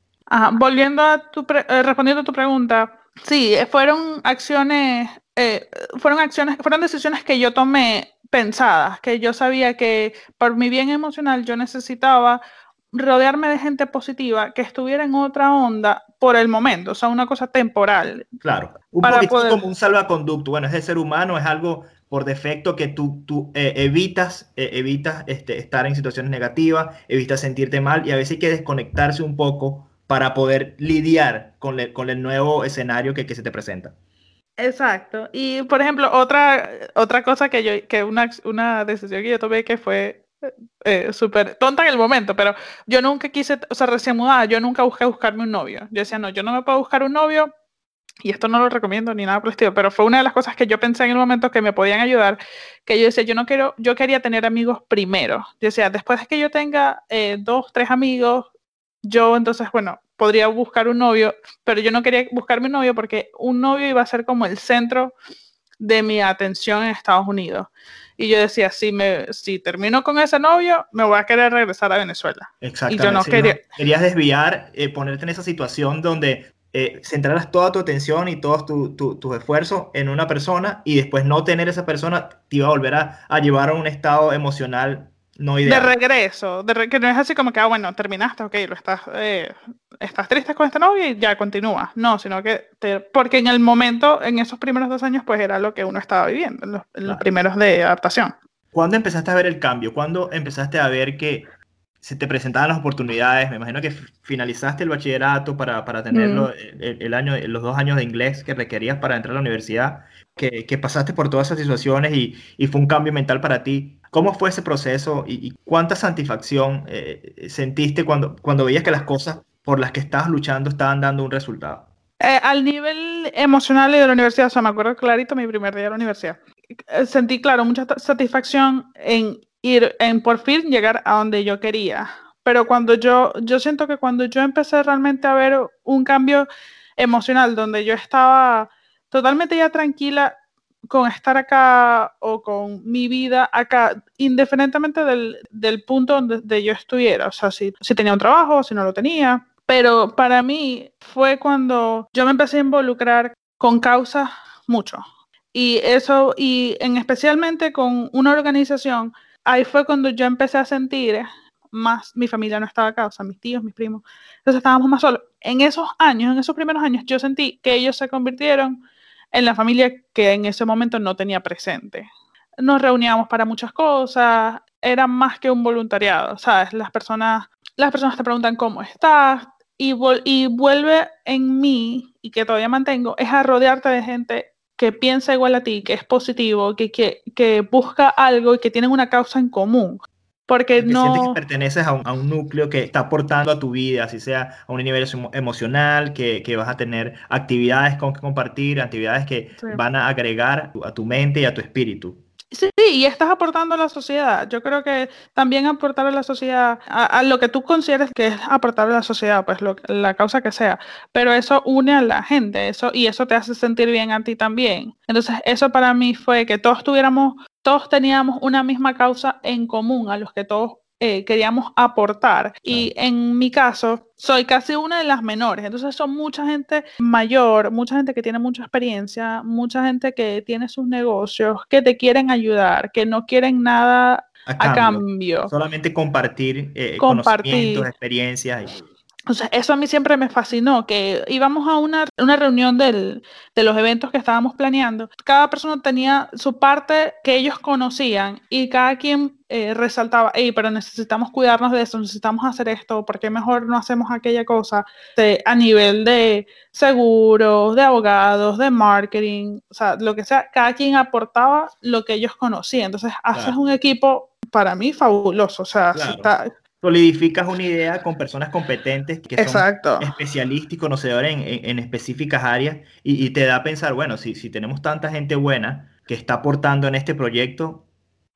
volviendo 0.52 1.02
a 1.02 1.30
tu, 1.30 1.46
respondiendo 1.48 2.20
a 2.20 2.24
tu 2.24 2.32
pregunta, 2.32 3.00
sí, 3.24 3.54
fueron 3.70 4.20
acciones 4.24 5.08
eh, 5.36 5.68
fueron 5.98 6.18
acciones, 6.18 6.56
fueron 6.56 6.80
decisiones 6.80 7.22
que 7.22 7.38
yo 7.38 7.52
tomé 7.52 8.14
pensadas, 8.30 9.00
que 9.00 9.20
yo 9.20 9.34
sabía 9.34 9.76
que 9.76 10.14
por 10.38 10.56
mi 10.56 10.70
bien 10.70 10.88
emocional 10.88 11.44
yo 11.44 11.56
necesitaba 11.56 12.40
rodearme 12.90 13.48
de 13.48 13.58
gente 13.58 13.86
positiva 13.86 14.52
que 14.52 14.62
estuviera 14.62 15.04
en 15.04 15.14
otra 15.14 15.52
onda 15.52 16.04
por 16.18 16.36
el 16.36 16.48
momento, 16.48 16.92
o 16.92 16.94
sea, 16.94 17.10
una 17.10 17.26
cosa 17.26 17.48
temporal. 17.48 18.26
Claro, 18.40 18.72
un 18.90 19.02
poquito 19.02 19.48
como 19.50 19.66
un 19.66 19.74
salvaconducto. 19.74 20.50
Bueno, 20.50 20.68
es 20.68 20.74
el 20.74 20.82
ser 20.82 20.96
humano, 20.96 21.36
es 21.36 21.44
algo 21.44 21.84
por 22.08 22.24
defecto 22.24 22.74
que 22.74 22.88
tú, 22.88 23.22
tú 23.26 23.50
eh, 23.54 23.74
evitas, 23.76 24.50
eh, 24.56 24.70
evitas 24.72 25.24
este, 25.26 25.58
estar 25.58 25.86
en 25.86 25.94
situaciones 25.94 26.30
negativas, 26.30 26.96
evitas 27.08 27.40
sentirte 27.40 27.82
mal 27.82 28.06
y 28.06 28.12
a 28.12 28.16
veces 28.16 28.32
hay 28.32 28.38
que 28.38 28.50
desconectarse 28.50 29.22
un 29.22 29.36
poco 29.36 29.86
para 30.06 30.34
poder 30.34 30.74
lidiar 30.78 31.54
con, 31.58 31.78
con 31.92 32.10
el 32.10 32.22
nuevo 32.22 32.64
escenario 32.64 33.14
que, 33.14 33.26
que 33.26 33.34
se 33.34 33.42
te 33.42 33.50
presenta. 33.50 33.94
Exacto. 34.56 35.28
Y 35.32 35.62
por 35.64 35.80
ejemplo, 35.80 36.10
otra, 36.12 36.70
otra 36.94 37.22
cosa 37.22 37.48
que 37.48 37.62
yo, 37.62 37.86
que 37.88 38.04
una, 38.04 38.30
una 38.44 38.84
decisión 38.84 39.22
que 39.22 39.30
yo 39.30 39.38
tomé 39.38 39.64
que 39.64 39.76
fue 39.76 40.26
eh, 40.84 41.12
súper 41.12 41.56
tonta 41.56 41.82
en 41.82 41.92
el 41.92 41.98
momento, 41.98 42.34
pero 42.36 42.54
yo 42.86 43.02
nunca 43.02 43.28
quise, 43.28 43.58
o 43.68 43.74
sea, 43.74 43.86
recién 43.86 44.16
mudada, 44.16 44.44
yo 44.46 44.60
nunca 44.60 44.82
busqué 44.82 45.04
buscarme 45.04 45.42
un 45.42 45.50
novio. 45.50 45.88
Yo 45.90 46.00
decía, 46.00 46.18
no, 46.18 46.30
yo 46.30 46.42
no 46.42 46.52
me 46.52 46.62
puedo 46.62 46.78
buscar 46.78 47.02
un 47.02 47.12
novio, 47.12 47.52
y 48.22 48.30
esto 48.30 48.48
no 48.48 48.58
lo 48.58 48.68
recomiendo 48.68 49.12
ni 49.14 49.26
nada 49.26 49.40
por 49.40 49.48
el 49.48 49.52
estilo, 49.52 49.74
pero 49.74 49.90
fue 49.90 50.04
una 50.06 50.18
de 50.18 50.24
las 50.24 50.32
cosas 50.32 50.56
que 50.56 50.66
yo 50.66 50.80
pensé 50.80 51.04
en 51.04 51.10
el 51.10 51.16
momento 51.16 51.50
que 51.50 51.60
me 51.60 51.72
podían 51.72 52.00
ayudar, 52.00 52.38
que 52.84 52.98
yo 52.98 53.06
decía, 53.06 53.24
yo 53.24 53.34
no 53.34 53.44
quiero, 53.44 53.74
yo 53.76 53.94
quería 53.94 54.20
tener 54.20 54.46
amigos 54.46 54.82
primero. 54.88 55.44
Yo 55.60 55.68
decía, 55.68 55.90
después 55.90 56.20
de 56.20 56.26
que 56.26 56.38
yo 56.38 56.50
tenga 56.50 57.02
eh, 57.08 57.36
dos, 57.38 57.72
tres 57.72 57.90
amigos, 57.90 58.46
yo 59.08 59.36
entonces, 59.36 59.68
bueno, 59.72 60.00
podría 60.16 60.46
buscar 60.48 60.88
un 60.88 60.98
novio, 60.98 61.34
pero 61.64 61.80
yo 61.80 61.90
no 61.90 62.02
quería 62.02 62.26
buscarme 62.32 62.66
un 62.66 62.72
novio 62.72 62.94
porque 62.94 63.30
un 63.38 63.60
novio 63.60 63.88
iba 63.88 64.00
a 64.00 64.06
ser 64.06 64.24
como 64.24 64.46
el 64.46 64.58
centro 64.58 65.14
de 65.78 66.02
mi 66.02 66.20
atención 66.20 66.84
en 66.84 66.90
Estados 66.90 67.26
Unidos. 67.28 67.68
Y 68.16 68.28
yo 68.28 68.38
decía, 68.38 68.70
si, 68.70 68.92
me, 68.92 69.30
si 69.32 69.58
termino 69.58 70.02
con 70.02 70.18
ese 70.18 70.38
novio, 70.38 70.86
me 70.92 71.04
voy 71.04 71.18
a 71.18 71.24
querer 71.24 71.52
regresar 71.52 71.92
a 71.92 71.98
Venezuela. 71.98 72.50
Exactamente. 72.60 73.02
Y 73.02 73.06
yo 73.06 73.12
no 73.12 73.22
quería... 73.22 73.60
querías 73.76 74.00
desviar, 74.00 74.70
eh, 74.72 74.88
ponerte 74.88 75.24
en 75.24 75.28
esa 75.28 75.42
situación 75.42 76.00
donde 76.00 76.54
eh, 76.72 77.00
centraras 77.04 77.50
toda 77.50 77.72
tu 77.72 77.78
atención 77.78 78.28
y 78.28 78.40
todos 78.40 78.64
tus 78.64 78.96
tu, 78.96 79.34
esfuerzos 79.34 79.88
en 79.92 80.08
una 80.08 80.26
persona 80.26 80.80
y 80.84 80.96
después 80.96 81.26
no 81.26 81.44
tener 81.44 81.68
esa 81.68 81.84
persona 81.84 82.28
te 82.48 82.56
iba 82.56 82.66
a 82.66 82.70
volver 82.70 82.94
a, 82.94 83.26
a 83.28 83.38
llevar 83.40 83.68
a 83.68 83.74
un 83.74 83.86
estado 83.86 84.32
emocional 84.32 85.10
de 85.38 85.80
regreso, 85.80 86.62
de 86.62 86.88
que 86.88 86.98
no 86.98 87.08
es 87.08 87.16
así 87.16 87.34
como 87.34 87.52
que, 87.52 87.60
ah, 87.60 87.66
bueno, 87.66 87.92
terminaste, 87.94 88.42
ok, 88.44 88.54
lo 88.68 88.74
estás, 88.74 89.00
eh, 89.14 89.52
estás 90.00 90.28
triste 90.28 90.54
con 90.54 90.66
este 90.66 90.78
novio 90.78 91.06
y 91.06 91.16
ya 91.18 91.36
continúa. 91.36 91.92
No, 91.94 92.18
sino 92.18 92.42
que, 92.42 92.68
porque 93.12 93.38
en 93.38 93.46
el 93.46 93.60
momento, 93.60 94.22
en 94.22 94.38
esos 94.38 94.58
primeros 94.58 94.88
dos 94.88 95.02
años, 95.02 95.22
pues 95.26 95.40
era 95.40 95.58
lo 95.58 95.74
que 95.74 95.84
uno 95.84 95.98
estaba 95.98 96.26
viviendo, 96.26 96.86
en 96.94 97.06
los, 97.06 97.16
primeros 97.18 97.56
de 97.56 97.84
adaptación. 97.84 98.34
¿Cuándo 98.70 98.96
empezaste 98.96 99.30
a 99.30 99.34
ver 99.34 99.46
el 99.46 99.58
cambio? 99.58 99.92
¿Cuándo 99.94 100.30
empezaste 100.32 100.78
a 100.78 100.88
ver 100.88 101.16
que 101.16 101.44
se 102.06 102.14
te 102.14 102.28
presentaban 102.28 102.68
las 102.68 102.78
oportunidades. 102.78 103.50
Me 103.50 103.56
imagino 103.56 103.80
que 103.80 103.90
finalizaste 104.22 104.84
el 104.84 104.90
bachillerato 104.90 105.56
para, 105.56 105.84
para 105.84 106.04
tener 106.04 106.28
Mm. 106.28 106.50
el, 106.78 107.02
el 107.02 107.14
año, 107.14 107.34
los 107.48 107.64
dos 107.64 107.76
años 107.76 107.96
de 107.96 108.04
inglés 108.04 108.44
que 108.44 108.54
requerías 108.54 108.98
para 108.98 109.16
entrar 109.16 109.32
a 109.32 109.34
la 109.34 109.40
universidad, 109.40 110.04
que, 110.36 110.66
que 110.66 110.78
pasaste 110.78 111.12
por 111.14 111.30
todas 111.30 111.48
esas 111.48 111.58
situaciones 111.58 112.14
y, 112.14 112.36
y, 112.58 112.68
fue 112.68 112.80
un 112.80 112.86
cambio 112.86 113.12
mental 113.12 113.40
para 113.40 113.64
ti. 113.64 113.98
¿Cómo 114.10 114.34
fue 114.34 114.50
ese 114.50 114.62
proceso 114.62 115.24
y, 115.26 115.48
y 115.48 115.54
cuánta 115.64 115.96
satisfacción 115.96 116.84
eh, 116.86 117.48
sentiste 117.48 118.04
cuando, 118.04 118.36
cuando 118.40 118.64
veías 118.64 118.84
que 118.84 118.92
las 118.92 119.02
cosas 119.02 119.40
por 119.64 119.80
las 119.80 119.90
que 119.90 119.98
estabas 119.98 120.28
luchando 120.28 120.70
estaban 120.70 121.00
dando 121.00 121.24
un 121.24 121.32
resultado? 121.32 121.88
Eh, 122.20 122.38
al 122.40 122.62
nivel 122.62 123.32
emocional 123.34 123.92
y 123.92 123.98
de 123.98 124.06
la 124.06 124.12
universidad, 124.12 124.46
o 124.46 124.50
sea, 124.50 124.62
me 124.62 124.68
acuerdo 124.68 124.94
clarito 124.94 125.34
mi 125.34 125.48
primer 125.48 125.74
día 125.74 125.84
de 125.84 125.90
la 125.90 125.96
universidad. 125.96 126.38
Eh, 126.68 127.04
sentí, 127.04 127.40
claro, 127.40 127.64
mucha 127.64 127.84
satisfacción 127.96 128.92
en 128.94 129.40
ir, 129.66 129.96
en 129.98 130.20
por 130.22 130.38
fin 130.38 130.70
llegar 130.70 131.02
a 131.04 131.14
donde 131.18 131.44
yo 131.44 131.60
quería. 131.60 132.10
Pero 132.42 132.66
cuando 132.66 132.94
yo, 132.94 133.32
yo 133.42 133.58
siento 133.58 133.86
que 133.88 133.96
cuando 133.96 134.24
yo 134.26 134.40
empecé 134.40 134.82
realmente 134.82 135.26
a 135.26 135.34
ver 135.34 135.58
un 135.82 136.04
cambio 136.04 136.46
emocional, 136.96 137.54
donde 137.56 137.84
yo 137.84 137.94
estaba 137.94 138.70
totalmente 139.08 139.56
ya 139.56 139.70
tranquila 139.70 140.36
con 140.88 141.10
estar 141.10 141.36
acá 141.36 142.14
o 142.20 142.42
con 142.42 142.82
mi 142.84 143.08
vida 143.08 143.48
acá, 143.52 144.02
indiferentemente 144.18 145.04
del, 145.04 145.38
del 145.50 145.82
punto 145.82 146.14
donde, 146.20 146.62
yo 146.62 146.72
estuviera, 146.72 147.26
o 147.26 147.32
sea, 147.32 147.50
si, 147.50 147.74
si 147.80 147.94
tenía 147.94 148.12
un 148.12 148.20
trabajo, 148.20 148.62
si 148.62 148.74
no 148.74 148.84
lo 148.84 148.94
tenía. 148.94 149.44
Pero 149.66 150.14
para 150.14 150.42
mí 150.44 150.88
fue 151.00 151.38
cuando 151.40 152.08
yo 152.12 152.24
me 152.24 152.30
empecé 152.30 152.58
a 152.58 152.60
involucrar 152.60 153.34
con 153.58 153.80
causas 153.80 154.30
mucho. 154.68 154.98
Y 155.52 155.80
eso, 155.82 156.34
y 156.36 156.76
en 156.80 156.96
especialmente 156.96 157.72
con 157.72 158.08
una 158.12 158.32
organización, 158.32 159.12
ahí 159.46 159.64
fue 159.64 159.86
cuando 159.86 160.10
yo 160.10 160.26
empecé 160.26 160.58
a 160.58 160.64
sentir 160.64 161.22
más, 161.70 162.12
mi 162.16 162.28
familia 162.28 162.60
no 162.60 162.66
estaba 162.66 162.88
acá, 162.88 163.06
o 163.06 163.10
sea, 163.10 163.24
mis 163.24 163.40
tíos, 163.40 163.62
mis 163.62 163.74
primos, 163.74 164.02
entonces 164.38 164.58
estábamos 164.58 164.88
más 164.88 165.00
solos. 165.00 165.22
En 165.40 165.60
esos 165.60 165.88
años, 165.98 166.32
en 166.32 166.38
esos 166.38 166.54
primeros 166.54 166.82
años, 166.82 167.04
yo 167.06 167.18
sentí 167.18 167.60
que 167.62 167.74
ellos 167.74 167.96
se 167.96 168.08
convirtieron 168.08 168.82
en 169.30 169.44
la 169.44 169.54
familia 169.54 169.92
que 170.12 170.32
en 170.32 170.46
ese 170.46 170.64
momento 170.64 170.98
no 170.98 171.16
tenía 171.16 171.40
presente. 171.40 172.10
Nos 172.58 172.80
reuníamos 172.80 173.28
para 173.28 173.44
muchas 173.44 173.72
cosas, 173.72 174.60
era 174.80 175.06
más 175.06 175.38
que 175.38 175.50
un 175.50 175.62
voluntariado, 175.62 176.38
¿sabes? 176.38 176.72
Las 176.72 176.90
personas, 176.90 177.46
las 177.76 177.90
personas 177.90 178.16
te 178.16 178.24
preguntan 178.24 178.56
cómo 178.56 178.82
estás 178.82 179.46
y, 179.78 179.94
y 180.24 180.46
vuelve 180.46 181.08
en 181.24 181.60
mí, 181.60 182.14
y 182.20 182.30
que 182.30 182.44
todavía 182.44 182.68
mantengo, 182.68 183.14
es 183.18 183.28
a 183.32 183.42
rodearte 183.42 183.90
de 183.90 184.02
gente 184.02 184.55
que 184.76 184.92
piensa 184.92 185.32
igual 185.32 185.54
a 185.54 185.62
ti, 185.62 185.82
que 185.82 185.94
es 185.94 186.04
positivo, 186.04 186.76
que, 186.76 186.90
que, 186.90 187.22
que 187.34 187.62
busca 187.62 188.08
algo 188.08 188.54
y 188.54 188.58
que 188.58 188.70
tienen 188.70 188.90
una 188.90 189.08
causa 189.08 189.38
en 189.38 189.48
común. 189.48 189.98
Porque, 190.46 190.82
no... 190.82 191.02
sientes 191.02 191.28
que 191.28 191.34
perteneces 191.34 191.86
a 191.86 191.92
un, 191.92 192.02
a 192.06 192.12
un, 192.12 192.30
núcleo 192.30 192.70
que 192.70 192.84
está 192.84 193.00
aportando 193.00 193.50
a 193.50 193.58
tu 193.58 193.72
vida, 193.72 194.04
así 194.04 194.20
sea 194.20 194.58
a 194.66 194.72
un 194.72 194.82
nivel 194.82 195.08
emocional, 195.32 196.12
que, 196.12 196.42
que 196.44 196.56
vas 196.56 196.68
a 196.68 196.76
tener 196.76 197.14
actividades 197.28 197.96
con 197.96 198.12
que 198.12 198.20
compartir, 198.20 198.80
actividades 198.80 199.26
que 199.26 199.50
sí. 199.60 199.66
van 199.76 199.96
a 199.96 200.06
agregar 200.06 200.72
a 200.84 200.94
tu 200.94 201.04
mente 201.04 201.40
y 201.40 201.46
a 201.46 201.54
tu 201.54 201.60
espíritu. 201.60 202.25
Sí, 202.52 202.70
y 202.92 203.04
estás 203.06 203.28
aportando 203.30 203.74
a 203.74 203.78
la 203.78 203.88
sociedad. 203.88 204.48
Yo 204.48 204.62
creo 204.62 204.84
que 204.84 205.10
también 205.34 205.66
aportar 205.66 206.06
a 206.06 206.12
la 206.12 206.22
sociedad, 206.22 206.78
a, 206.86 207.22
lo 207.24 207.40
que 207.40 207.48
tú 207.48 207.62
consideres 207.62 208.10
que 208.14 208.28
es 208.28 208.36
aportar 208.48 208.88
a 208.88 208.92
la 208.92 209.02
sociedad, 209.02 209.44
pues 209.44 209.60
lo, 209.60 209.74
la 209.88 210.14
causa 210.14 210.40
que 210.42 210.52
sea, 210.52 210.78
pero 211.12 211.32
eso 211.32 211.62
une 211.64 211.92
a 211.92 212.02
la 212.02 212.22
gente, 212.22 212.68
eso 212.68 212.90
y 212.94 213.06
eso 213.08 213.26
te 213.26 213.34
hace 213.34 213.54
sentir 213.54 213.90
bien 213.90 214.12
a 214.12 214.22
ti 214.22 214.36
también. 214.36 214.96
Entonces, 215.08 215.36
eso 215.44 215.70
para 215.70 215.92
mí 215.92 216.14
fue 216.14 216.46
que 216.46 216.58
todos 216.58 216.84
tuviéramos, 216.84 217.34
todos 217.62 217.88
teníamos 217.88 218.38
una 218.40 218.62
misma 218.62 218.94
causa 218.94 219.40
en 219.42 219.66
común, 219.66 220.08
a 220.10 220.16
los 220.16 220.32
que 220.32 220.44
todos 220.44 220.78
eh, 220.98 221.24
queríamos 221.24 221.72
aportar. 221.76 222.54
Y 222.62 222.92
en 222.96 223.36
mi 223.36 223.50
caso, 223.50 224.08
soy 224.16 224.44
casi 224.44 224.74
una 224.74 224.98
de 224.98 225.04
las 225.04 225.22
menores. 225.22 225.64
Entonces 225.64 225.94
son 225.94 226.14
mucha 226.14 226.46
gente 226.46 226.84
mayor, 226.98 227.70
mucha 227.70 227.96
gente 227.96 228.14
que 228.14 228.22
tiene 228.22 228.38
mucha 228.38 228.62
experiencia, 228.62 229.42
mucha 229.42 229.84
gente 229.84 230.14
que 230.14 230.42
tiene 230.44 230.68
sus 230.68 230.86
negocios, 230.86 231.60
que 231.68 231.82
te 231.82 231.96
quieren 231.96 232.30
ayudar, 232.30 232.90
que 232.92 233.04
no 233.04 233.26
quieren 233.26 233.62
nada 233.62 234.26
a 234.46 234.56
cambio. 234.56 234.70
A 234.70 234.74
cambio. 234.74 235.48
Solamente 235.48 235.92
compartir, 235.92 236.72
eh, 236.74 236.96
compartir. 236.98 237.52
conocimientos, 237.52 237.86
experiencias. 237.88 238.82
Y... 238.82 238.95
O 239.28 239.34
sea, 239.34 239.48
eso 239.52 239.72
a 239.72 239.76
mí 239.76 239.86
siempre 239.86 240.16
me 240.16 240.28
fascinó, 240.28 240.86
que 240.86 241.24
íbamos 241.28 241.68
a 241.68 241.78
una, 241.78 242.04
una 242.16 242.36
reunión 242.36 242.78
del, 242.78 243.22
de 243.54 243.62
los 243.64 243.76
eventos 243.76 244.10
que 244.12 244.18
estábamos 244.18 244.54
planeando. 244.54 245.10
Cada 245.24 245.50
persona 245.50 245.82
tenía 245.82 246.28
su 246.34 246.58
parte 246.58 247.14
que 247.24 247.36
ellos 247.36 247.58
conocían 247.58 248.40
y 248.48 248.68
cada 248.68 248.96
quien 248.96 249.36
eh, 249.48 249.74
resaltaba, 249.74 250.32
hey, 250.34 250.52
pero 250.52 250.70
necesitamos 250.70 251.30
cuidarnos 251.30 251.72
de 251.72 251.82
eso, 251.82 251.98
necesitamos 251.98 252.44
hacer 252.44 252.68
esto, 252.68 253.04
¿por 253.04 253.18
qué 253.18 253.30
mejor 253.30 253.66
no 253.66 253.76
hacemos 253.76 254.10
aquella 254.10 254.44
cosa? 254.44 254.84
De, 255.16 255.42
a 255.44 255.54
nivel 255.54 256.04
de 256.04 256.46
seguros, 256.70 257.74
de 257.74 257.82
abogados, 257.82 258.58
de 258.58 258.70
marketing, 258.70 259.60
o 259.68 259.74
sea, 259.74 259.96
lo 259.96 260.14
que 260.14 260.24
sea, 260.24 260.50
cada 260.52 260.72
quien 260.74 260.94
aportaba 260.94 261.70
lo 261.80 262.04
que 262.04 262.14
ellos 262.14 262.36
conocían. 262.36 262.86
Entonces, 262.86 263.12
haces 263.22 263.44
claro. 263.44 263.60
un 263.60 263.70
equipo 263.70 264.30
para 264.50 264.74
mí 264.74 264.92
fabuloso, 264.92 265.62
o 265.62 265.66
sea, 265.66 265.92
claro. 265.92 266.10
si 266.10 266.16
está, 266.16 266.44
solidificas 266.86 267.48
una 267.48 267.64
idea 267.64 268.00
con 268.00 268.16
personas 268.16 268.50
competentes 268.50 269.18
que 269.18 269.34
Exacto. 269.34 269.96
son 269.96 270.04
especialistas 270.04 270.74
y 270.74 270.76
conocedores 270.76 271.32
en, 271.32 271.40
en, 271.40 271.64
en 271.64 271.78
específicas 271.80 272.44
áreas 272.44 272.76
y, 273.02 273.26
y, 273.26 273.30
te 273.30 273.44
da 273.44 273.56
a 273.56 273.62
pensar, 273.64 273.92
bueno, 273.92 274.16
si, 274.16 274.36
si 274.36 274.50
tenemos 274.50 274.82
tanta 274.82 275.10
gente 275.10 275.34
buena 275.34 275.90
que 276.06 276.14
está 276.14 276.34
aportando 276.34 276.86
en 276.86 276.94
este 276.94 277.16
proyecto, 277.16 277.84